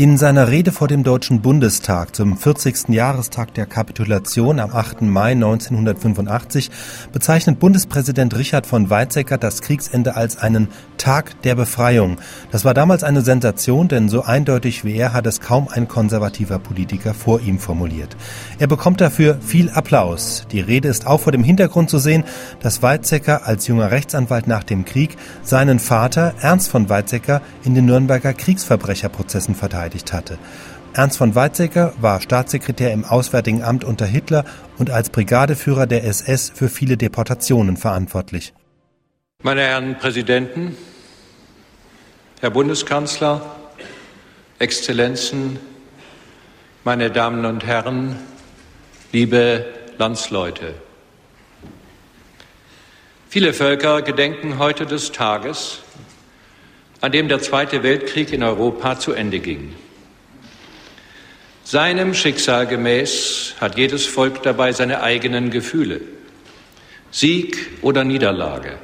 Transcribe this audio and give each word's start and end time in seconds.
In 0.00 0.16
seiner 0.16 0.48
Rede 0.48 0.72
vor 0.72 0.88
dem 0.88 1.04
Deutschen 1.04 1.42
Bundestag 1.42 2.16
zum 2.16 2.38
40. 2.38 2.88
Jahrestag 2.88 3.52
der 3.52 3.66
Kapitulation 3.66 4.58
am 4.58 4.70
8. 4.70 5.02
Mai 5.02 5.32
1985 5.32 6.70
bezeichnet 7.12 7.58
Bundespräsident 7.58 8.34
Richard 8.34 8.64
von 8.64 8.88
Weizsäcker 8.88 9.36
das 9.36 9.60
Kriegsende 9.60 10.16
als 10.16 10.38
einen 10.38 10.68
Tag 10.96 11.42
der 11.42 11.54
Befreiung. 11.54 12.16
Das 12.50 12.64
war 12.64 12.72
damals 12.72 13.04
eine 13.04 13.20
Sensation, 13.20 13.88
denn 13.88 14.08
so 14.08 14.22
eindeutig 14.22 14.86
wie 14.86 14.96
er 14.96 15.12
hat 15.12 15.26
es 15.26 15.42
kaum 15.42 15.68
ein 15.68 15.86
konservativer 15.86 16.58
Politiker 16.58 17.12
vor 17.12 17.42
ihm 17.42 17.58
formuliert. 17.58 18.16
Er 18.58 18.68
bekommt 18.68 19.02
dafür 19.02 19.36
viel 19.42 19.68
Applaus. 19.68 20.46
Die 20.50 20.60
Rede 20.60 20.88
ist 20.88 21.06
auch 21.06 21.20
vor 21.20 21.32
dem 21.32 21.44
Hintergrund 21.44 21.90
zu 21.90 21.98
sehen, 21.98 22.24
dass 22.62 22.82
Weizsäcker 22.82 23.46
als 23.46 23.66
junger 23.66 23.90
Rechtsanwalt 23.90 24.46
nach 24.46 24.64
dem 24.64 24.86
Krieg 24.86 25.18
seinen 25.42 25.78
Vater 25.78 26.32
Ernst 26.40 26.70
von 26.70 26.88
Weizsäcker 26.88 27.42
in 27.64 27.74
den 27.74 27.84
Nürnberger 27.84 28.32
Kriegsverbrecherprozessen 28.32 29.54
verteidigt 29.54 29.89
verteidigt 29.90 30.12
hatte. 30.12 30.38
Ernst 30.92 31.18
von 31.18 31.34
Weizsäcker 31.34 31.92
war 32.00 32.20
Staatssekretär 32.20 32.92
im 32.92 33.04
Auswärtigen 33.04 33.62
Amt 33.62 33.84
unter 33.84 34.06
Hitler 34.06 34.44
und 34.78 34.90
als 34.90 35.10
Brigadeführer 35.10 35.86
der 35.86 36.04
SS 36.04 36.50
für 36.50 36.68
viele 36.68 36.96
Deportationen 36.96 37.76
verantwortlich. 37.76 38.52
Meine 39.42 39.62
Herren 39.62 39.96
Präsidenten, 39.98 40.76
Herr 42.40 42.50
Bundeskanzler, 42.50 43.56
Exzellenzen, 44.58 45.58
meine 46.84 47.10
Damen 47.10 47.44
und 47.44 47.64
Herren, 47.64 48.16
liebe 49.12 49.64
Landsleute. 49.98 50.74
Viele 53.28 53.52
Völker 53.52 54.02
gedenken 54.02 54.58
heute 54.58 54.86
des 54.86 55.12
Tages, 55.12 55.82
an 57.00 57.12
dem 57.12 57.28
der 57.28 57.40
Zweite 57.40 57.82
Weltkrieg 57.82 58.32
in 58.32 58.42
Europa 58.42 58.98
zu 58.98 59.12
Ende 59.12 59.40
ging. 59.40 59.74
Seinem 61.64 62.14
Schicksal 62.14 62.66
gemäß 62.66 63.54
hat 63.60 63.78
jedes 63.78 64.06
Volk 64.06 64.42
dabei 64.42 64.72
seine 64.72 65.02
eigenen 65.02 65.50
Gefühle. 65.50 66.00
Sieg 67.10 67.56
oder 67.82 68.04
Niederlage, 68.04 68.78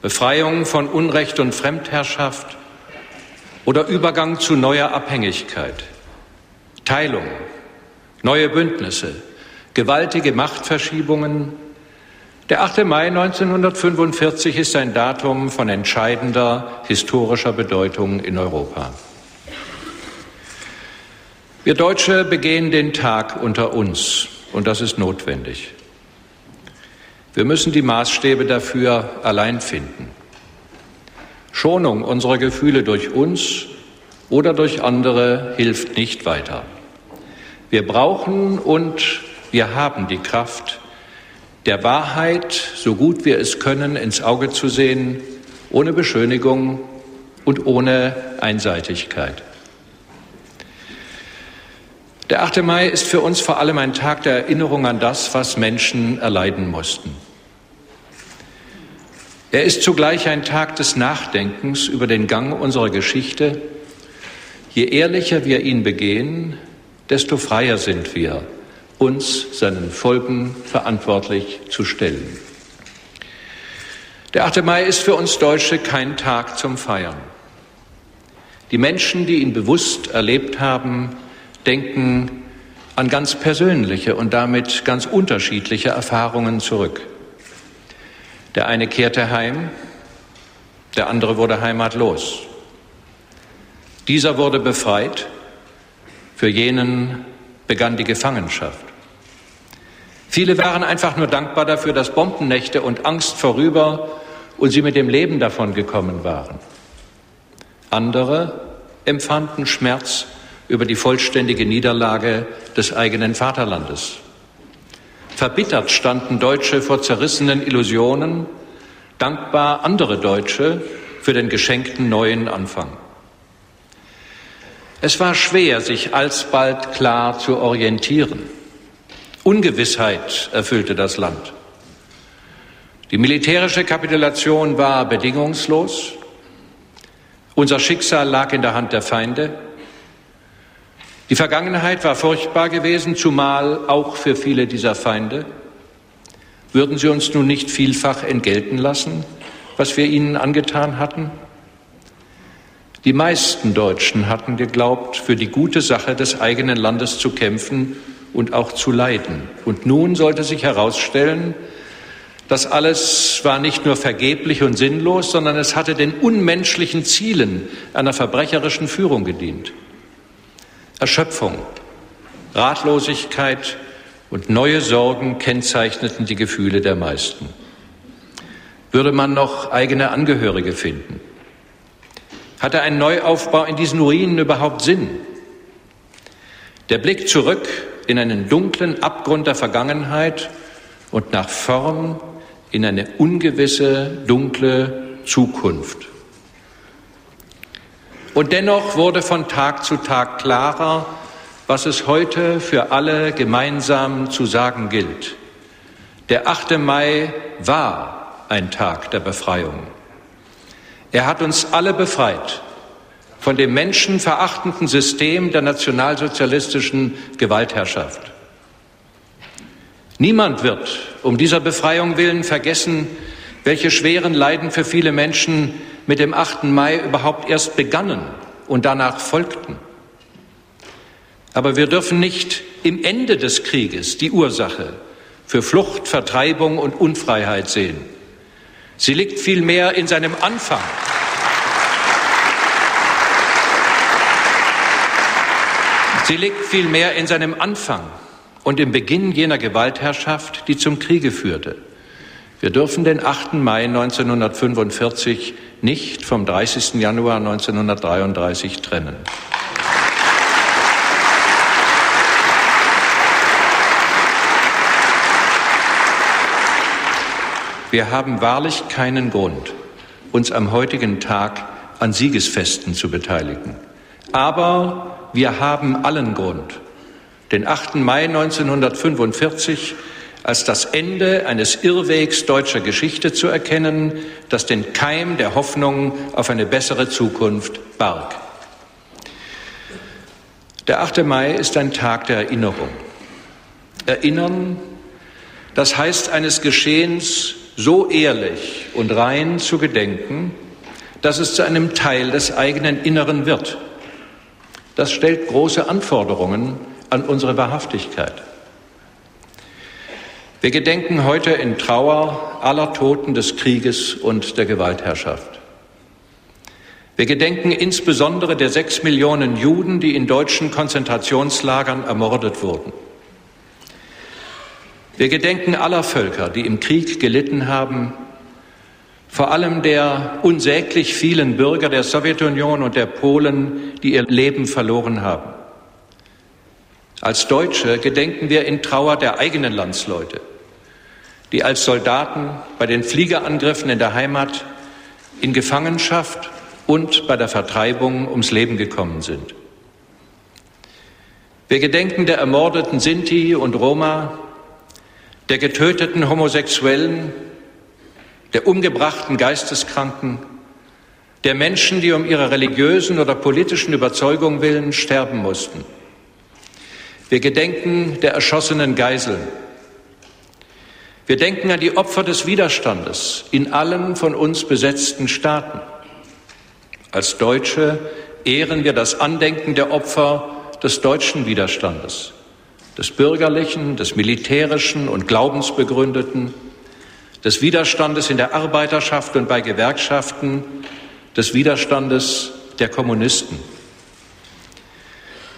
Befreiung 0.00 0.64
von 0.64 0.86
Unrecht 0.86 1.40
und 1.40 1.54
Fremdherrschaft 1.54 2.56
oder 3.64 3.86
Übergang 3.86 4.38
zu 4.38 4.54
neuer 4.56 4.92
Abhängigkeit, 4.92 5.84
Teilung, 6.84 7.26
neue 8.22 8.48
Bündnisse, 8.48 9.14
gewaltige 9.74 10.32
Machtverschiebungen, 10.32 11.52
der 12.48 12.62
8. 12.62 12.84
Mai 12.84 13.08
1945 13.08 14.56
ist 14.56 14.74
ein 14.74 14.94
Datum 14.94 15.50
von 15.50 15.68
entscheidender 15.68 16.82
historischer 16.86 17.52
Bedeutung 17.52 18.20
in 18.20 18.38
Europa. 18.38 18.94
Wir 21.64 21.74
Deutsche 21.74 22.24
begehen 22.24 22.70
den 22.70 22.94
Tag 22.94 23.42
unter 23.42 23.74
uns 23.74 24.28
und 24.52 24.66
das 24.66 24.80
ist 24.80 24.96
notwendig. 24.96 25.74
Wir 27.34 27.44
müssen 27.44 27.72
die 27.72 27.82
Maßstäbe 27.82 28.46
dafür 28.46 29.10
allein 29.22 29.60
finden. 29.60 30.08
Schonung 31.52 32.02
unserer 32.02 32.38
Gefühle 32.38 32.82
durch 32.82 33.10
uns 33.10 33.66
oder 34.30 34.54
durch 34.54 34.82
andere 34.82 35.54
hilft 35.58 35.98
nicht 35.98 36.24
weiter. 36.24 36.62
Wir 37.68 37.86
brauchen 37.86 38.58
und 38.58 39.20
wir 39.50 39.74
haben 39.74 40.08
die 40.08 40.18
Kraft, 40.18 40.80
der 41.66 41.82
Wahrheit, 41.84 42.52
so 42.52 42.94
gut 42.94 43.24
wir 43.24 43.38
es 43.38 43.58
können, 43.58 43.96
ins 43.96 44.22
Auge 44.22 44.50
zu 44.50 44.68
sehen, 44.68 45.20
ohne 45.70 45.92
Beschönigung 45.92 46.80
und 47.44 47.66
ohne 47.66 48.14
Einseitigkeit. 48.40 49.42
Der 52.30 52.42
8. 52.42 52.62
Mai 52.62 52.86
ist 52.86 53.06
für 53.06 53.20
uns 53.20 53.40
vor 53.40 53.58
allem 53.58 53.78
ein 53.78 53.94
Tag 53.94 54.22
der 54.22 54.44
Erinnerung 54.44 54.86
an 54.86 55.00
das, 55.00 55.34
was 55.34 55.56
Menschen 55.56 56.20
erleiden 56.20 56.70
mussten. 56.70 57.10
Er 59.50 59.64
ist 59.64 59.82
zugleich 59.82 60.28
ein 60.28 60.42
Tag 60.42 60.76
des 60.76 60.96
Nachdenkens 60.96 61.88
über 61.88 62.06
den 62.06 62.26
Gang 62.26 62.60
unserer 62.60 62.90
Geschichte. 62.90 63.62
Je 64.74 64.84
ehrlicher 64.84 65.46
wir 65.46 65.60
ihn 65.60 65.82
begehen, 65.82 66.58
desto 67.08 67.38
freier 67.38 67.78
sind 67.78 68.14
wir 68.14 68.42
uns 68.98 69.58
seinen 69.58 69.90
Folgen 69.90 70.54
verantwortlich 70.64 71.60
zu 71.70 71.84
stellen. 71.84 72.38
Der 74.34 74.44
8. 74.44 74.62
Mai 74.64 74.84
ist 74.84 75.00
für 75.00 75.14
uns 75.14 75.38
Deutsche 75.38 75.78
kein 75.78 76.16
Tag 76.16 76.58
zum 76.58 76.76
Feiern. 76.76 77.16
Die 78.70 78.78
Menschen, 78.78 79.24
die 79.26 79.36
ihn 79.36 79.52
bewusst 79.52 80.08
erlebt 80.08 80.60
haben, 80.60 81.16
denken 81.64 82.42
an 82.96 83.08
ganz 83.08 83.34
persönliche 83.34 84.16
und 84.16 84.34
damit 84.34 84.84
ganz 84.84 85.06
unterschiedliche 85.06 85.90
Erfahrungen 85.90 86.60
zurück. 86.60 87.00
Der 88.54 88.66
eine 88.66 88.88
kehrte 88.88 89.30
heim, 89.30 89.70
der 90.96 91.08
andere 91.08 91.36
wurde 91.36 91.60
heimatlos. 91.60 92.40
Dieser 94.08 94.36
wurde 94.36 94.58
befreit, 94.58 95.28
für 96.34 96.48
jenen 96.48 97.24
begann 97.68 97.96
die 97.96 98.04
Gefangenschaft. 98.04 98.84
Viele 100.28 100.58
waren 100.58 100.82
einfach 100.82 101.16
nur 101.16 101.28
dankbar 101.28 101.64
dafür, 101.64 101.92
dass 101.92 102.10
Bombennächte 102.10 102.82
und 102.82 103.06
Angst 103.06 103.36
vorüber 103.36 104.20
und 104.56 104.70
sie 104.70 104.82
mit 104.82 104.96
dem 104.96 105.08
Leben 105.08 105.38
davon 105.38 105.74
gekommen 105.74 106.24
waren. 106.24 106.58
Andere 107.90 108.60
empfanden 109.04 109.64
Schmerz 109.66 110.26
über 110.68 110.84
die 110.84 110.96
vollständige 110.96 111.64
Niederlage 111.64 112.46
des 112.76 112.94
eigenen 112.94 113.34
Vaterlandes. 113.34 114.18
Verbittert 115.34 115.90
standen 115.90 116.40
Deutsche 116.40 116.82
vor 116.82 117.00
zerrissenen 117.00 117.64
Illusionen, 117.64 118.46
dankbar 119.18 119.84
andere 119.84 120.18
Deutsche 120.18 120.82
für 121.22 121.32
den 121.32 121.48
geschenkten 121.48 122.08
neuen 122.08 122.48
Anfang. 122.48 122.88
Es 125.00 125.20
war 125.20 125.34
schwer, 125.34 125.80
sich 125.80 126.14
alsbald 126.14 126.92
klar 126.92 127.38
zu 127.38 127.58
orientieren. 127.58 128.42
Ungewissheit 129.44 130.50
erfüllte 130.52 130.96
das 130.96 131.16
Land. 131.16 131.52
Die 133.12 133.18
militärische 133.18 133.84
Kapitulation 133.84 134.76
war 134.76 135.08
bedingungslos. 135.08 136.14
Unser 137.54 137.78
Schicksal 137.78 138.28
lag 138.28 138.52
in 138.52 138.60
der 138.60 138.74
Hand 138.74 138.92
der 138.92 139.02
Feinde. 139.02 139.56
Die 141.30 141.36
Vergangenheit 141.36 142.04
war 142.04 142.16
furchtbar 142.16 142.68
gewesen, 142.68 143.14
zumal 143.14 143.88
auch 143.88 144.16
für 144.16 144.34
viele 144.34 144.66
dieser 144.66 144.94
Feinde. 144.94 145.46
Würden 146.72 146.98
sie 146.98 147.08
uns 147.08 147.32
nun 147.32 147.46
nicht 147.46 147.70
vielfach 147.70 148.24
entgelten 148.24 148.78
lassen, 148.78 149.24
was 149.76 149.96
wir 149.96 150.06
ihnen 150.06 150.36
angetan 150.36 150.98
hatten? 150.98 151.30
Die 153.04 153.12
meisten 153.12 153.74
Deutschen 153.74 154.28
hatten 154.28 154.56
geglaubt, 154.56 155.16
für 155.16 155.36
die 155.36 155.48
gute 155.48 155.80
Sache 155.80 156.14
des 156.14 156.40
eigenen 156.40 156.76
Landes 156.76 157.18
zu 157.18 157.30
kämpfen 157.30 157.96
und 158.32 158.52
auch 158.52 158.72
zu 158.72 158.90
leiden. 158.90 159.42
Und 159.64 159.86
nun 159.86 160.14
sollte 160.14 160.42
sich 160.42 160.64
herausstellen, 160.64 161.54
das 162.48 162.66
alles 162.66 163.40
war 163.44 163.58
nicht 163.58 163.84
nur 163.84 163.94
vergeblich 163.94 164.62
und 164.62 164.76
sinnlos, 164.76 165.30
sondern 165.30 165.56
es 165.56 165.76
hatte 165.76 165.94
den 165.94 166.12
unmenschlichen 166.14 167.04
Zielen 167.04 167.68
einer 167.92 168.14
verbrecherischen 168.14 168.88
Führung 168.88 169.24
gedient. 169.24 169.72
Erschöpfung, 170.98 171.54
Ratlosigkeit 172.54 173.76
und 174.30 174.48
neue 174.50 174.80
Sorgen 174.80 175.38
kennzeichneten 175.38 176.26
die 176.26 176.34
Gefühle 176.34 176.80
der 176.80 176.96
meisten. 176.96 177.48
Würde 178.90 179.12
man 179.12 179.34
noch 179.34 179.70
eigene 179.70 180.10
Angehörige 180.10 180.72
finden? 180.72 181.20
Hatte 182.60 182.82
ein 182.82 182.98
Neuaufbau 182.98 183.64
in 183.64 183.76
diesen 183.76 184.00
Ruinen 184.00 184.38
überhaupt 184.38 184.82
Sinn? 184.82 185.08
Der 186.88 186.98
Blick 186.98 187.28
zurück 187.28 187.68
in 188.06 188.18
einen 188.18 188.48
dunklen 188.48 189.02
Abgrund 189.02 189.46
der 189.46 189.54
Vergangenheit 189.54 190.50
und 191.10 191.32
nach 191.32 191.48
vorn 191.48 192.20
in 192.70 192.84
eine 192.84 193.06
ungewisse, 193.18 194.22
dunkle 194.26 195.18
Zukunft. 195.24 196.08
Und 198.34 198.52
dennoch 198.52 198.96
wurde 198.96 199.22
von 199.22 199.48
Tag 199.48 199.84
zu 199.84 199.96
Tag 199.96 200.38
klarer, 200.38 201.06
was 201.66 201.86
es 201.86 202.06
heute 202.06 202.60
für 202.60 202.92
alle 202.92 203.32
gemeinsam 203.32 204.30
zu 204.30 204.46
sagen 204.46 204.88
gilt. 204.88 205.36
Der 206.28 206.48
8. 206.48 206.78
Mai 206.78 207.32
war 207.58 208.46
ein 208.48 208.70
Tag 208.70 209.10
der 209.10 209.20
Befreiung. 209.20 209.86
Er 211.12 211.26
hat 211.26 211.42
uns 211.42 211.72
alle 211.72 211.94
befreit 211.94 212.62
von 213.40 213.56
dem 213.56 213.72
menschenverachtenden 213.72 214.88
System 214.88 215.52
der 215.52 215.62
nationalsozialistischen 215.62 217.14
Gewaltherrschaft. 217.38 218.20
Niemand 220.18 220.64
wird 220.64 220.98
um 221.22 221.38
dieser 221.38 221.60
Befreiung 221.60 222.16
willen 222.16 222.42
vergessen, 222.44 223.06
welche 223.64 223.90
schweren 223.90 224.34
Leiden 224.34 224.70
für 224.70 224.84
viele 224.84 225.12
Menschen 225.12 225.74
mit 226.06 226.18
dem 226.18 226.34
8. 226.34 226.64
Mai 226.64 226.98
überhaupt 226.98 227.48
erst 227.48 227.76
begannen 227.76 228.22
und 228.66 228.84
danach 228.84 229.20
folgten. 229.20 229.76
Aber 231.54 231.76
wir 231.76 231.86
dürfen 231.86 232.18
nicht 232.20 232.62
im 232.82 233.04
Ende 233.04 233.36
des 233.36 233.64
Krieges 233.64 234.18
die 234.18 234.30
Ursache 234.30 234.94
für 235.46 235.62
Flucht, 235.62 236.08
Vertreibung 236.08 236.78
und 236.78 236.94
Unfreiheit 236.94 237.68
sehen. 237.68 238.17
Sie 239.00 239.14
liegt 239.14 239.38
vielmehr 239.38 239.94
in 239.94 240.08
seinem 240.08 240.34
Anfang. 240.40 240.82
Sie 246.24 246.36
liegt 246.36 246.66
vielmehr 246.66 247.14
in 247.14 247.28
seinem 247.28 247.58
Anfang 247.58 248.00
und 248.64 248.80
im 248.80 248.90
Beginn 248.90 249.30
jener 249.30 249.56
Gewaltherrschaft, 249.56 250.66
die 250.66 250.76
zum 250.76 250.98
Kriege 250.98 251.30
führte. 251.30 251.76
Wir 252.60 252.70
dürfen 252.70 253.04
den 253.04 253.24
8. 253.24 253.54
Mai 253.54 253.84
1945 253.84 255.54
nicht 255.80 256.24
vom 256.24 256.44
30. 256.44 256.94
Januar 256.94 257.36
1933 257.36 258.82
trennen. 258.82 259.14
Wir 267.90 268.10
haben 268.10 268.42
wahrlich 268.42 268.88
keinen 268.88 269.30
Grund, 269.30 269.72
uns 270.30 270.52
am 270.52 270.72
heutigen 270.72 271.20
Tag 271.20 271.64
an 271.98 272.12
Siegesfesten 272.12 272.92
zu 272.92 273.10
beteiligen. 273.10 273.76
Aber 274.32 275.30
wir 275.32 275.58
haben 275.58 276.04
allen 276.04 276.34
Grund, 276.34 276.80
den 277.50 277.66
8. 277.66 277.94
Mai 277.94 278.24
1945 278.24 279.94
als 280.42 280.64
das 280.64 280.84
Ende 280.84 281.46
eines 281.46 281.82
Irrwegs 281.82 282.44
deutscher 282.44 282.80
Geschichte 282.80 283.32
zu 283.32 283.48
erkennen, 283.48 284.12
das 284.50 284.66
den 284.66 284.92
Keim 284.92 285.38
der 285.38 285.54
Hoffnung 285.54 286.12
auf 286.34 286.50
eine 286.50 286.66
bessere 286.66 287.08
Zukunft 287.08 287.98
barg. 287.98 288.34
Der 290.86 291.00
8. 291.00 291.24
Mai 291.24 291.52
ist 291.52 291.76
ein 291.78 291.92
Tag 291.92 292.26
der 292.26 292.36
Erinnerung. 292.36 292.88
Erinnern, 294.04 294.78
das 295.74 295.96
heißt 295.96 296.30
eines 296.30 296.60
Geschehens, 296.60 297.54
so 297.78 298.10
ehrlich 298.10 298.86
und 298.94 299.14
rein 299.14 299.60
zu 299.60 299.78
gedenken, 299.78 300.52
dass 301.22 301.38
es 301.38 301.54
zu 301.54 301.62
einem 301.62 301.94
Teil 301.94 302.32
des 302.32 302.54
eigenen 302.54 303.04
Inneren 303.04 303.46
wird. 303.46 303.78
Das 304.96 305.12
stellt 305.12 305.46
große 305.46 305.88
Anforderungen 305.88 306.74
an 307.08 307.22
unsere 307.22 307.56
Wahrhaftigkeit. 307.56 308.34
Wir 310.60 310.72
gedenken 310.72 311.24
heute 311.24 311.52
in 311.52 311.78
Trauer 311.78 312.58
aller 312.62 312.92
Toten 312.94 313.32
des 313.34 313.56
Krieges 313.56 314.14
und 314.14 314.58
der 314.58 314.66
Gewaltherrschaft. 314.66 315.60
Wir 317.14 317.26
gedenken 317.26 317.70
insbesondere 317.70 318.56
der 318.56 318.70
sechs 318.70 319.04
Millionen 319.04 319.56
Juden, 319.56 320.00
die 320.00 320.16
in 320.16 320.26
deutschen 320.26 320.72
Konzentrationslagern 320.72 322.02
ermordet 322.02 322.60
wurden. 322.60 322.92
Wir 325.18 325.28
gedenken 325.28 325.74
aller 325.74 326.04
Völker, 326.04 326.48
die 326.48 326.60
im 326.64 326.78
Krieg 326.78 327.18
gelitten 327.18 327.66
haben, 327.66 328.12
vor 329.28 329.50
allem 329.50 329.82
der 329.82 330.38
unsäglich 330.42 331.12
vielen 331.12 331.56
Bürger 331.56 331.88
der 331.88 332.04
Sowjetunion 332.04 332.84
und 332.84 332.94
der 332.94 333.06
Polen, 333.06 333.94
die 334.00 334.14
ihr 334.14 334.22
Leben 334.22 334.66
verloren 334.66 335.20
haben. 335.22 335.54
Als 337.20 337.48
Deutsche 337.48 337.98
gedenken 337.98 338.48
wir 338.48 338.64
in 338.64 338.80
Trauer 338.80 339.16
der 339.16 339.40
eigenen 339.40 339.72
Landsleute, 339.72 340.40
die 341.50 341.64
als 341.64 341.84
Soldaten 341.84 342.50
bei 342.78 342.86
den 342.86 343.02
Fliegerangriffen 343.02 343.90
in 343.90 343.98
der 343.98 344.14
Heimat, 344.14 344.64
in 345.40 345.52
Gefangenschaft 345.52 346.48
und 346.86 347.26
bei 347.26 347.36
der 347.36 347.48
Vertreibung 347.48 348.28
ums 348.28 348.52
Leben 348.52 348.76
gekommen 348.76 349.20
sind. 349.22 349.52
Wir 351.66 351.80
gedenken 351.80 352.24
der 352.24 352.38
ermordeten 352.38 353.00
Sinti 353.00 353.56
und 353.56 353.74
Roma, 353.74 354.38
der 355.48 355.58
getöteten 355.58 356.28
Homosexuellen, 356.28 357.32
der 358.52 358.66
umgebrachten 358.66 359.36
Geisteskranken, 359.36 360.38
der 361.44 361.54
Menschen, 361.54 362.00
die 362.00 362.12
um 362.12 362.26
ihrer 362.26 362.50
religiösen 362.50 363.18
oder 363.18 363.34
politischen 363.34 363.94
Überzeugung 363.94 364.60
willen 364.60 364.92
sterben 364.92 365.38
mussten. 365.38 365.84
Wir 367.30 367.40
gedenken 367.40 368.18
der 368.20 368.32
erschossenen 368.32 368.94
Geiseln. 368.94 369.40
Wir 371.26 371.36
denken 371.36 371.70
an 371.70 371.80
die 371.80 371.96
Opfer 371.96 372.24
des 372.24 372.46
Widerstandes 372.46 373.44
in 373.50 373.72
allen 373.72 374.16
von 374.16 374.34
uns 374.34 374.64
besetzten 374.64 375.28
Staaten. 375.28 375.80
Als 377.10 377.36
Deutsche 377.36 377.98
ehren 378.44 378.84
wir 378.84 378.94
das 378.94 379.20
Andenken 379.20 379.74
der 379.74 379.90
Opfer 379.90 380.72
des 380.82 381.00
deutschen 381.00 381.46
Widerstandes 381.46 382.32
des 382.98 383.12
bürgerlichen, 383.12 383.96
des 383.96 384.16
militärischen 384.16 385.08
und 385.08 385.28
glaubensbegründeten, 385.28 386.52
des 387.44 387.62
Widerstandes 387.62 388.28
in 388.28 388.36
der 388.36 388.54
Arbeiterschaft 388.54 389.36
und 389.36 389.48
bei 389.48 389.60
Gewerkschaften, 389.60 390.64
des 391.36 391.54
Widerstandes 391.54 392.50
der 392.80 392.88
Kommunisten. 392.88 393.56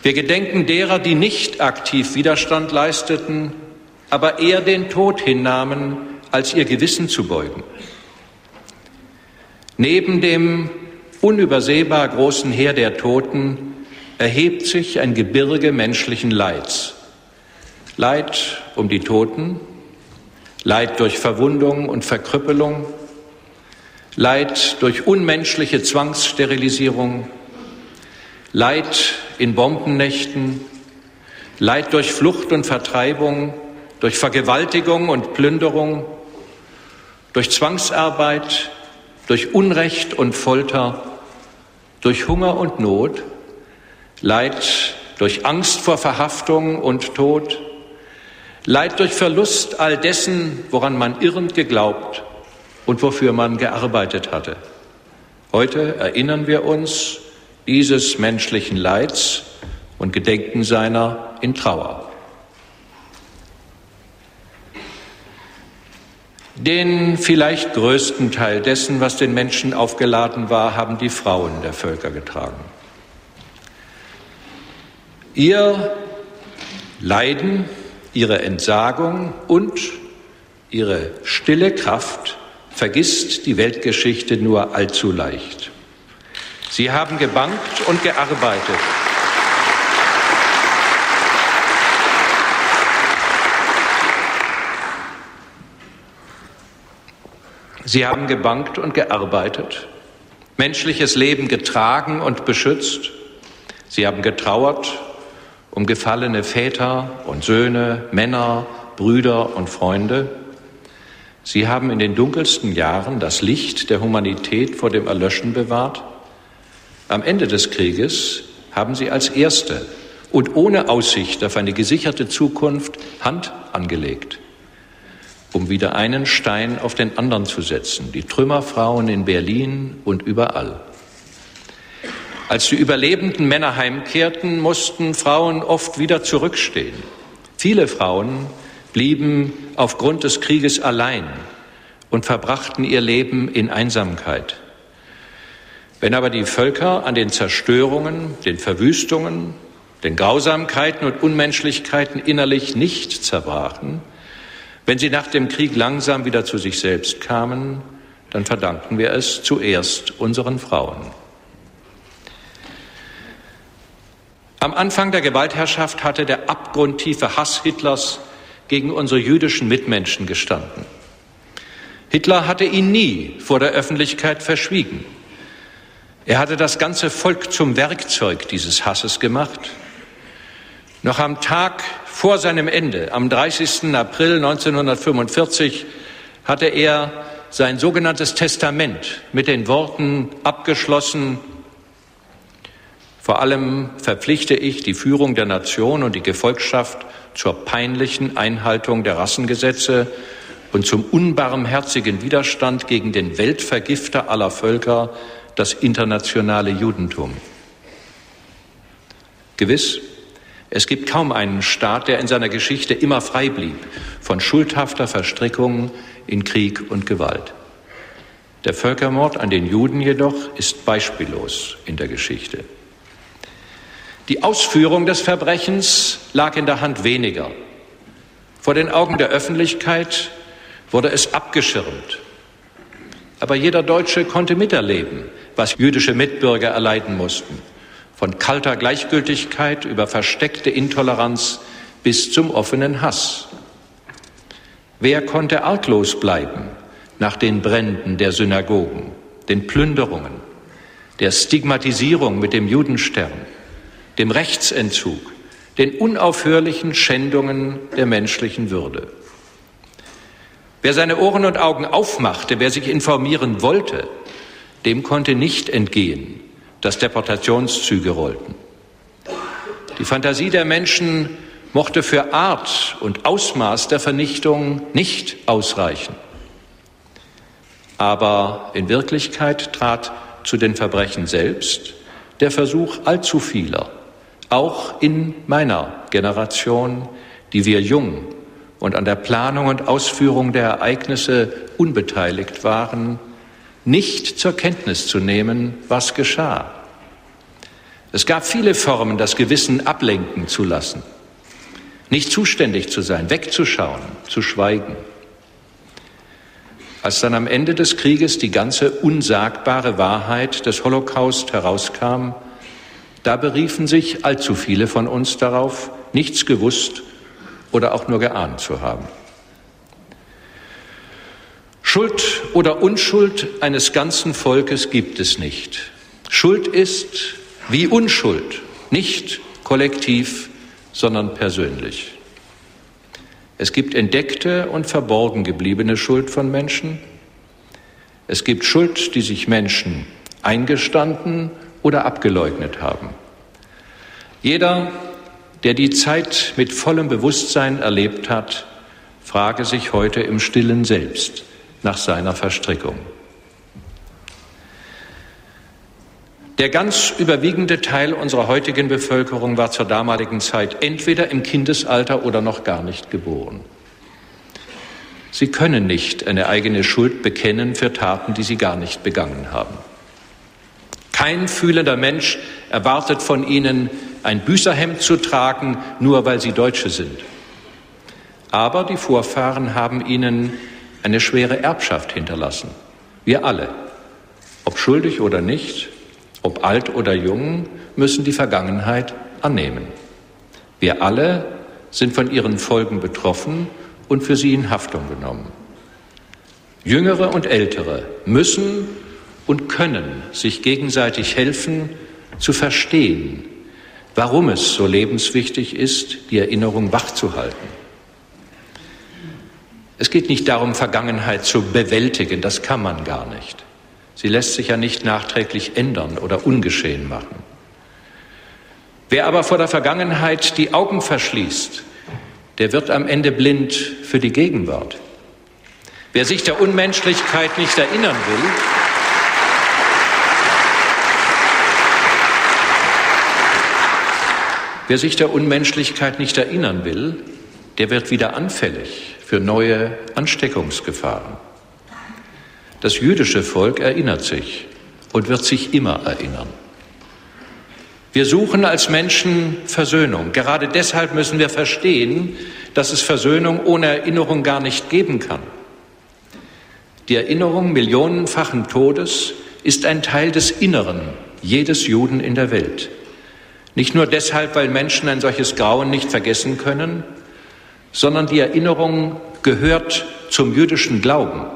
Wir 0.03 0.13
gedenken 0.13 0.67
derer, 0.67 0.99
die 0.99 1.15
nicht 1.15 1.63
aktiv 1.63 2.15
Widerstand 2.15 2.73
leisteten, 2.73 3.53
aber 4.11 4.39
eher 4.39 4.61
den 4.61 4.91
Tod 4.91 5.21
hinnahmen, 5.21 5.97
als 6.31 6.53
ihr 6.55 6.67
Gewissen 6.67 7.09
zu 7.09 7.27
beugen. 7.27 7.63
Neben 9.79 10.21
dem 10.21 10.69
unübersehbar 11.23 12.09
großen 12.09 12.53
Heer 12.53 12.75
der 12.75 12.99
Toten 12.99 13.87
erhebt 14.19 14.67
sich 14.67 15.01
ein 15.01 15.15
Gebirge 15.15 15.73
menschlichen 15.73 16.31
Leids. 16.31 17.00
Leid 18.01 18.63
um 18.77 18.89
die 18.89 19.01
Toten, 19.01 19.61
Leid 20.65 21.01
durch 21.01 21.19
Verwundung 21.19 21.87
und 21.87 22.03
Verkrüppelung, 22.03 22.87
Leid 24.17 24.81
durch 24.81 25.07
unmenschliche 25.07 25.83
Zwangssterilisierung, 25.83 27.29
Leid 28.53 29.17
in 29.37 29.55
Bombennächten, 29.55 30.63
Leid 31.59 31.93
durch 31.93 32.11
Flucht 32.11 32.53
und 32.53 32.65
Vertreibung, 32.65 33.53
durch 34.01 34.17
Vergewaltigung 34.17 35.11
und 35.11 35.35
Plünderung, 35.35 36.07
durch 37.35 37.51
Zwangsarbeit, 37.51 38.71
durch 39.27 39.53
Unrecht 39.53 40.15
und 40.15 40.35
Folter, 40.35 41.03
durch 42.01 42.29
Hunger 42.29 42.57
und 42.57 42.81
Not, 42.81 43.23
Leid 44.23 44.95
durch 45.19 45.45
Angst 45.45 45.83
vor 45.83 45.99
Verhaftung 45.99 46.81
und 46.81 47.15
Tod, 47.15 47.59
Leid 48.67 49.01
durch 49.01 49.13
Verlust 49.13 49.81
all 49.81 49.97
dessen, 49.97 50.65
woran 50.71 50.97
man 50.97 51.21
irrend 51.21 51.55
geglaubt 51.55 52.23
und 52.87 53.03
wofür 53.03 53.33
man 53.33 53.57
gearbeitet 53.57 54.33
hatte. 54.33 54.57
Heute 55.53 55.97
erinnern 55.97 56.47
wir 56.47 56.65
uns 56.65 57.19
dieses 57.67 58.19
menschlichen 58.19 58.77
Leids 58.77 59.43
und 59.99 60.13
gedenken 60.13 60.63
seiner 60.63 61.37
in 61.41 61.55
Trauer. 61.55 62.11
Den 66.55 67.17
vielleicht 67.17 67.73
größten 67.73 68.33
Teil 68.33 68.61
dessen, 68.61 69.01
was 69.01 69.17
den 69.17 69.33
Menschen 69.33 69.73
aufgeladen 69.73 70.51
war, 70.51 70.77
haben 70.77 70.99
die 70.99 71.09
Frauen 71.09 71.63
der 71.63 71.73
Völker 71.73 72.11
getragen. 72.11 72.61
Ihr 75.35 75.97
Leiden 77.01 77.65
ihre 78.13 78.43
Entsagung 78.43 79.33
und 79.47 79.81
ihre 80.71 81.11
stille 81.23 81.75
Kraft 81.75 82.39
vergisst 82.71 83.47
die 83.47 83.57
Weltgeschichte 83.57 84.37
nur 84.37 84.75
allzu 84.75 85.13
leicht. 85.13 85.71
Sie 86.71 86.91
haben 86.91 87.19
gebankt 87.19 87.87
und 87.87 88.03
gearbeitet. 88.03 88.79
Sie 97.85 98.07
haben 98.07 98.29
gebankt 98.29 98.79
und 98.79 98.95
gearbeitet, 98.95 99.89
menschliches 100.57 101.17
Leben 101.17 101.49
getragen 101.49 102.21
und 102.21 102.45
beschützt. 102.45 103.11
Sie 103.89 104.07
haben 104.07 104.23
getrauert 104.23 104.97
um 105.71 105.87
gefallene 105.87 106.43
Väter 106.43 107.23
und 107.27 107.45
Söhne, 107.45 108.05
Männer, 108.13 108.67
Brüder 108.97 109.57
und 109.57 109.69
Freunde. 109.69 110.29
Sie 111.43 111.69
haben 111.69 111.91
in 111.91 111.99
den 111.99 112.15
dunkelsten 112.15 112.73
Jahren 112.75 113.21
das 113.21 113.41
Licht 113.41 113.91
der 113.91 114.01
Humanität 114.01 114.77
vor 114.77 114.91
dem 114.91 115.07
Erlöschen 115.07 115.53
bewahrt. 115.53 116.03
Am 117.09 117.23
Ende 117.23 117.47
des 117.47 117.71
Krieges 117.71 118.43
haben 118.73 118.95
sie 118.95 119.11
als 119.11 119.29
Erste 119.29 119.87
und 120.33 120.55
ohne 120.55 120.89
Aussicht 120.89 121.43
auf 121.43 121.57
eine 121.57 121.73
gesicherte 121.73 122.29
Zukunft 122.29 122.99
Hand 123.21 123.53
angelegt, 123.73 124.39
um 125.53 125.69
wieder 125.69 125.95
einen 125.95 126.27
Stein 126.27 126.79
auf 126.79 126.95
den 126.95 127.19
anderen 127.19 127.47
zu 127.47 127.63
setzen, 127.63 128.13
die 128.13 128.23
Trümmerfrauen 128.23 129.09
in 129.09 129.25
Berlin 129.25 129.99
und 130.05 130.23
überall. 130.23 130.81
Als 132.51 132.69
die 132.69 132.75
überlebenden 132.75 133.47
Männer 133.47 133.77
heimkehrten, 133.77 134.59
mussten 134.59 135.15
Frauen 135.15 135.63
oft 135.63 136.01
wieder 136.01 136.25
zurückstehen. 136.25 137.01
Viele 137.57 137.87
Frauen 137.87 138.49
blieben 138.93 139.53
aufgrund 139.77 140.25
des 140.25 140.41
Krieges 140.41 140.81
allein 140.81 141.29
und 142.11 142.27
verbrachten 142.27 142.83
ihr 142.83 143.01
Leben 143.01 143.49
in 143.49 143.71
Einsamkeit. 143.71 144.57
Wenn 146.01 146.13
aber 146.13 146.29
die 146.29 146.43
Völker 146.43 147.07
an 147.07 147.15
den 147.15 147.29
Zerstörungen, 147.29 148.35
den 148.45 148.59
Verwüstungen, 148.59 149.55
den 150.03 150.17
Grausamkeiten 150.17 151.07
und 151.07 151.23
Unmenschlichkeiten 151.23 152.21
innerlich 152.21 152.75
nicht 152.75 153.25
zerbrachen, 153.25 154.03
wenn 154.87 154.99
sie 154.99 155.11
nach 155.11 155.29
dem 155.29 155.47
Krieg 155.47 155.77
langsam 155.77 156.25
wieder 156.25 156.45
zu 156.45 156.59
sich 156.59 156.81
selbst 156.81 157.21
kamen, 157.21 157.81
dann 158.31 158.45
verdanken 158.45 158.99
wir 158.99 159.13
es 159.13 159.45
zuerst 159.45 160.19
unseren 160.19 160.59
Frauen. 160.59 161.13
Am 164.63 164.75
Anfang 164.75 165.11
der 165.11 165.23
Gewaltherrschaft 165.23 166.05
hatte 166.05 166.27
der 166.27 166.51
abgrundtiefe 166.51 167.39
Hass 167.39 167.63
Hitlers 167.63 168.21
gegen 168.69 168.93
unsere 168.93 169.19
jüdischen 169.19 169.69
Mitmenschen 169.69 170.27
gestanden. 170.27 170.85
Hitler 172.11 172.47
hatte 172.47 172.65
ihn 172.65 172.93
nie 172.93 173.37
vor 173.39 173.59
der 173.59 173.71
Öffentlichkeit 173.71 174.43
verschwiegen. 174.43 175.07
Er 176.27 176.39
hatte 176.39 176.59
das 176.59 176.79
ganze 176.79 177.09
Volk 177.09 177.51
zum 177.51 177.79
Werkzeug 177.79 178.49
dieses 178.49 178.85
Hasses 178.85 179.19
gemacht. 179.19 179.61
Noch 181.03 181.19
am 181.19 181.41
Tag 181.41 181.83
vor 182.05 182.37
seinem 182.37 182.69
Ende, 182.69 183.15
am 183.15 183.31
30. 183.31 183.95
April 183.95 184.37
1945, 184.37 185.87
hatte 186.45 186.67
er 186.67 187.11
sein 187.49 187.79
sogenanntes 187.79 188.35
Testament 188.35 189.23
mit 189.33 189.49
den 189.49 189.67
Worten 189.69 190.29
abgeschlossen, 190.45 191.39
vor 193.23 193.43
allem 193.43 193.91
verpflichte 193.99 194.55
ich 194.55 194.83
die 194.83 194.95
Führung 194.95 195.35
der 195.35 195.47
Nation 195.47 196.03
und 196.03 196.15
die 196.15 196.23
Gefolgschaft 196.23 197.05
zur 197.35 197.65
peinlichen 197.65 198.37
Einhaltung 198.37 199.05
der 199.05 199.19
Rassengesetze 199.19 200.07
und 200.73 200.87
zum 200.87 201.05
unbarmherzigen 201.05 202.23
Widerstand 202.23 202.87
gegen 202.87 203.13
den 203.13 203.37
Weltvergifter 203.37 204.31
aller 204.31 204.51
Völker, 204.51 205.11
das 205.55 205.75
internationale 205.75 206.71
Judentum. 206.71 207.35
Gewiss, 209.57 210.01
es 210.71 210.87
gibt 210.87 211.09
kaum 211.09 211.33
einen 211.33 211.61
Staat, 211.61 212.09
der 212.09 212.21
in 212.21 212.29
seiner 212.29 212.49
Geschichte 212.49 212.95
immer 212.95 213.21
frei 213.21 213.51
blieb 213.51 213.77
von 214.21 214.41
schuldhafter 214.41 215.07
Verstrickung 215.07 215.91
in 216.27 216.45
Krieg 216.45 216.91
und 216.91 217.05
Gewalt. 217.05 217.53
Der 218.65 218.73
Völkermord 218.73 219.37
an 219.37 219.51
den 219.51 219.67
Juden 219.67 220.01
jedoch 220.01 220.55
ist 220.57 220.87
beispiellos 220.87 221.77
in 221.85 221.97
der 221.97 222.09
Geschichte. 222.09 222.65
Die 224.31 224.45
Ausführung 224.45 225.07
des 225.07 225.21
Verbrechens 225.21 226.21
lag 226.35 226.57
in 226.57 226.65
der 226.65 226.81
Hand 226.81 227.03
weniger. 227.03 227.51
Vor 228.61 228.75
den 228.75 228.89
Augen 228.89 229.19
der 229.19 229.31
Öffentlichkeit 229.31 230.31
wurde 230.93 231.09
es 231.09 231.35
abgeschirmt. 231.35 232.21
Aber 233.41 233.57
jeder 233.57 233.83
Deutsche 233.83 234.25
konnte 234.25 234.55
miterleben, 234.55 235.25
was 235.57 235.79
jüdische 235.79 236.15
Mitbürger 236.15 236.69
erleiden 236.69 237.17
mussten. 237.17 237.61
Von 238.15 238.39
kalter 238.39 238.77
Gleichgültigkeit 238.77 239.85
über 239.85 240.07
versteckte 240.07 240.71
Intoleranz 240.71 241.59
bis 242.05 242.33
zum 242.33 242.53
offenen 242.53 243.03
Hass. 243.03 243.49
Wer 245.01 245.27
konnte 245.27 245.65
arglos 245.65 246.21
bleiben 246.21 246.69
nach 247.19 247.35
den 247.35 247.63
Bränden 247.63 248.17
der 248.17 248.31
Synagogen, 248.31 249.11
den 249.49 249.67
Plünderungen, 249.67 250.35
der 251.19 251.33
Stigmatisierung 251.33 252.39
mit 252.39 252.53
dem 252.53 252.69
Judenstern, 252.69 253.33
dem 254.19 254.31
Rechtsentzug, 254.31 255.21
den 255.79 255.99
unaufhörlichen 255.99 256.95
Schändungen 256.95 257.79
der 257.97 258.07
menschlichen 258.07 258.71
Würde? 258.71 259.09
Wer 260.83 260.95
seine 260.95 261.19
Ohren 261.19 261.45
und 261.45 261.59
Augen 261.59 261.85
aufmachte, 261.85 262.59
wer 262.59 262.71
sich 262.71 262.89
informieren 262.89 263.61
wollte, 263.61 264.09
dem 264.85 265.03
konnte 265.03 265.35
nicht 265.35 265.69
entgehen, 265.69 266.41
dass 266.81 266.99
Deportationszüge 266.99 268.11
rollten. 268.11 268.55
Die 269.99 270.05
Fantasie 270.05 270.49
der 270.49 270.65
Menschen 270.65 271.37
mochte 271.75 272.03
für 272.03 272.33
Art 272.33 272.97
und 273.01 273.27
Ausmaß 273.27 273.89
der 273.89 274.01
Vernichtung 274.01 274.83
nicht 274.95 275.37
ausreichen. 275.47 276.15
Aber 277.99 278.71
in 278.73 278.89
Wirklichkeit 278.89 279.75
trat 279.75 280.11
zu 280.45 280.57
den 280.57 280.75
Verbrechen 280.75 281.27
selbst 281.27 281.95
der 282.41 282.51
Versuch 282.51 283.01
allzu 283.05 283.39
vieler, 283.39 283.91
auch 284.51 285.01
in 285.01 285.35
meiner 285.47 286.05
Generation, 286.11 287.09
die 287.53 287.65
wir 287.65 287.81
jung 287.81 288.25
und 288.81 288.97
an 288.97 289.05
der 289.05 289.15
Planung 289.15 289.67
und 289.67 289.89
Ausführung 289.89 290.53
der 290.53 290.65
Ereignisse 290.65 291.53
unbeteiligt 291.79 292.65
waren, 292.65 293.19
nicht 293.85 294.39
zur 294.39 294.57
Kenntnis 294.57 295.07
zu 295.07 295.19
nehmen, 295.19 295.75
was 295.89 296.15
geschah. 296.15 296.71
Es 298.13 298.27
gab 298.27 298.45
viele 298.45 298.75
Formen, 298.75 299.19
das 299.19 299.37
Gewissen 299.37 299.87
ablenken 299.87 300.49
zu 300.49 300.65
lassen, 300.65 301.03
nicht 302.11 302.33
zuständig 302.33 302.91
zu 302.91 303.03
sein, 303.03 303.31
wegzuschauen, 303.31 304.01
zu 304.29 304.43
schweigen. 304.43 304.97
Als 307.03 307.21
dann 307.21 307.35
am 307.35 307.47
Ende 307.47 307.75
des 307.75 307.97
Krieges 307.97 308.39
die 308.39 308.51
ganze 308.51 308.91
unsagbare 308.91 309.97
Wahrheit 309.97 310.67
des 310.67 310.85
Holocaust 310.85 311.53
herauskam, 311.53 312.35
da 313.23 313.37
beriefen 313.37 313.87
sich 313.87 314.25
allzu 314.25 314.55
viele 314.55 314.87
von 314.87 315.07
uns 315.07 315.37
darauf, 315.37 315.91
nichts 316.13 316.47
gewusst 316.47 317.03
oder 317.73 317.95
auch 317.95 318.09
nur 318.09 318.19
geahnt 318.19 318.61
zu 318.61 318.81
haben. 318.81 319.07
Schuld 321.83 322.43
oder 322.55 322.83
Unschuld 322.83 323.49
eines 323.61 323.93
ganzen 323.93 324.33
Volkes 324.33 324.91
gibt 324.91 325.19
es 325.19 325.39
nicht. 325.39 325.91
Schuld 326.29 326.69
ist 326.69 327.35
wie 327.69 327.87
Unschuld, 327.87 328.63
nicht 328.91 329.41
kollektiv, 329.65 330.51
sondern 330.93 331.35
persönlich. 331.35 332.13
Es 333.59 333.73
gibt 333.73 333.95
entdeckte 333.95 334.69
und 334.69 334.87
verborgen 334.87 335.45
gebliebene 335.45 335.97
Schuld 335.97 336.31
von 336.31 336.51
Menschen. 336.51 336.99
Es 338.27 338.45
gibt 338.45 338.65
Schuld, 338.65 339.15
die 339.15 339.21
sich 339.21 339.49
Menschen 339.49 340.07
eingestanden 340.43 341.51
oder 341.83 342.05
abgeleugnet 342.05 342.81
haben. 342.81 343.11
Jeder, 344.43 344.91
der 345.63 345.75
die 345.75 345.91
Zeit 345.91 346.55
mit 346.57 346.73
vollem 346.73 347.09
Bewusstsein 347.09 347.81
erlebt 347.81 348.31
hat, 348.31 348.67
frage 349.23 349.65
sich 349.65 349.93
heute 349.93 350.21
im 350.21 350.41
stillen 350.41 350.85
selbst 350.85 351.45
nach 351.83 351.97
seiner 351.97 352.35
Verstrickung. 352.35 352.97
Der 356.59 356.69
ganz 356.69 357.15
überwiegende 357.17 357.81
Teil 357.81 358.13
unserer 358.13 358.47
heutigen 358.47 358.89
Bevölkerung 358.89 359.57
war 359.57 359.71
zur 359.71 359.87
damaligen 359.87 360.41
Zeit 360.41 360.85
entweder 360.85 361.31
im 361.31 361.43
Kindesalter 361.43 362.25
oder 362.27 362.43
noch 362.43 362.65
gar 362.65 362.83
nicht 362.83 363.11
geboren. 363.11 363.61
Sie 365.31 365.47
können 365.47 365.87
nicht 365.87 366.27
eine 366.27 366.49
eigene 366.49 366.85
Schuld 366.85 367.23
bekennen 367.23 367.75
für 367.75 367.93
Taten, 367.93 368.35
die 368.35 368.43
sie 368.43 368.57
gar 368.57 368.77
nicht 368.77 369.03
begangen 369.03 369.53
haben. 369.53 369.75
Kein 371.21 371.49
fühlender 371.49 371.99
Mensch 371.99 372.39
erwartet 372.71 373.21
von 373.21 373.47
ihnen, 373.47 373.91
ein 374.23 374.41
Büßerhemd 374.41 375.03
zu 375.03 375.17
tragen, 375.17 375.77
nur 376.01 376.25
weil 376.25 376.41
sie 376.41 376.53
Deutsche 376.53 376.89
sind. 376.89 377.21
Aber 378.51 378.85
die 378.85 378.97
Vorfahren 378.97 379.75
haben 379.75 380.07
ihnen 380.07 380.55
eine 381.03 381.21
schwere 381.21 381.63
Erbschaft 381.63 382.13
hinterlassen. 382.13 382.71
Wir 383.27 383.45
alle, 383.45 383.69
ob 384.65 384.79
schuldig 384.79 385.21
oder 385.21 385.43
nicht, 385.43 385.91
ob 386.41 386.65
alt 386.65 386.95
oder 386.95 387.13
jung, 387.13 387.69
müssen 387.97 388.25
die 388.25 388.33
Vergangenheit 388.33 389.13
annehmen. 389.43 389.89
Wir 390.79 391.03
alle 391.03 391.45
sind 391.91 392.15
von 392.15 392.31
ihren 392.31 392.57
Folgen 392.57 393.01
betroffen 393.01 393.67
und 394.09 394.23
für 394.23 394.37
sie 394.37 394.55
in 394.55 394.71
Haftung 394.71 395.03
genommen. 395.11 395.53
Jüngere 396.83 397.35
und 397.35 397.45
Ältere 397.45 398.05
müssen 398.25 398.89
und 399.51 399.69
können 399.69 400.23
sich 400.31 400.63
gegenseitig 400.63 401.35
helfen, 401.35 401.91
zu 402.39 402.53
verstehen, 402.53 403.43
warum 404.15 404.49
es 404.49 404.75
so 404.75 404.87
lebenswichtig 404.87 405.75
ist, 405.75 406.31
die 406.31 406.39
Erinnerung 406.39 406.93
wachzuhalten. 406.93 407.69
Es 409.99 410.09
geht 410.09 410.29
nicht 410.29 410.47
darum, 410.47 410.77
Vergangenheit 410.77 411.45
zu 411.45 411.63
bewältigen, 411.63 412.41
das 412.41 412.63
kann 412.63 412.81
man 412.81 413.03
gar 413.03 413.27
nicht. 413.27 413.65
Sie 414.15 414.29
lässt 414.29 414.55
sich 414.55 414.69
ja 414.69 414.77
nicht 414.77 415.05
nachträglich 415.05 415.73
ändern 415.75 416.19
oder 416.19 416.47
ungeschehen 416.47 417.09
machen. 417.09 417.43
Wer 419.09 419.27
aber 419.27 419.43
vor 419.43 419.59
der 419.59 419.67
Vergangenheit 419.67 420.59
die 420.59 420.73
Augen 420.73 421.03
verschließt, 421.03 421.83
der 422.59 422.73
wird 422.73 422.89
am 422.89 423.09
Ende 423.09 423.33
blind 423.33 423.73
für 423.73 424.21
die 424.21 424.33
Gegenwart. 424.33 424.97
Wer 426.13 426.25
sich 426.25 426.45
der 426.45 426.61
Unmenschlichkeit 426.61 427.59
nicht 427.59 427.77
erinnern 427.77 428.15
will, 428.29 428.51
Wer 434.91 434.99
sich 434.99 435.15
der 435.15 435.33
Unmenschlichkeit 435.33 436.19
nicht 436.19 436.37
erinnern 436.37 436.85
will, 436.85 437.19
der 437.79 437.91
wird 437.91 438.11
wieder 438.11 438.35
anfällig 438.35 439.15
für 439.25 439.39
neue 439.39 439.97
Ansteckungsgefahren. 440.17 441.37
Das 442.81 442.99
jüdische 442.99 443.45
Volk 443.45 443.79
erinnert 443.79 444.25
sich 444.25 444.67
und 445.13 445.29
wird 445.29 445.45
sich 445.45 445.75
immer 445.75 446.01
erinnern. 446.07 446.49
Wir 448.13 448.27
suchen 448.27 448.65
als 448.65 448.89
Menschen 448.89 449.59
Versöhnung. 449.67 450.33
Gerade 450.33 450.67
deshalb 450.67 451.15
müssen 451.15 451.39
wir 451.39 451.51
verstehen, 451.51 452.37
dass 452.75 452.93
es 452.93 453.01
Versöhnung 453.01 453.61
ohne 453.67 453.87
Erinnerung 453.87 454.43
gar 454.43 454.59
nicht 454.59 454.91
geben 454.91 455.21
kann. 455.21 455.43
Die 457.09 457.15
Erinnerung 457.15 457.73
millionenfachen 457.73 458.67
Todes 458.67 459.35
ist 459.63 459.87
ein 459.87 460.03
Teil 460.03 460.33
des 460.33 460.51
Inneren 460.51 461.03
jedes 461.43 461.87
Juden 461.87 462.19
in 462.19 462.35
der 462.35 462.51
Welt. 462.51 462.91
Nicht 463.75 463.95
nur 463.95 464.07
deshalb, 464.07 464.55
weil 464.55 464.69
Menschen 464.69 465.09
ein 465.09 465.21
solches 465.21 465.55
Grauen 465.57 465.91
nicht 465.91 466.11
vergessen 466.11 466.59
können, 466.59 467.05
sondern 467.93 468.27
die 468.27 468.41
Erinnerung 468.41 469.21
gehört 469.43 470.07
zum 470.29 470.55
jüdischen 470.55 471.01
Glauben. 471.01 471.47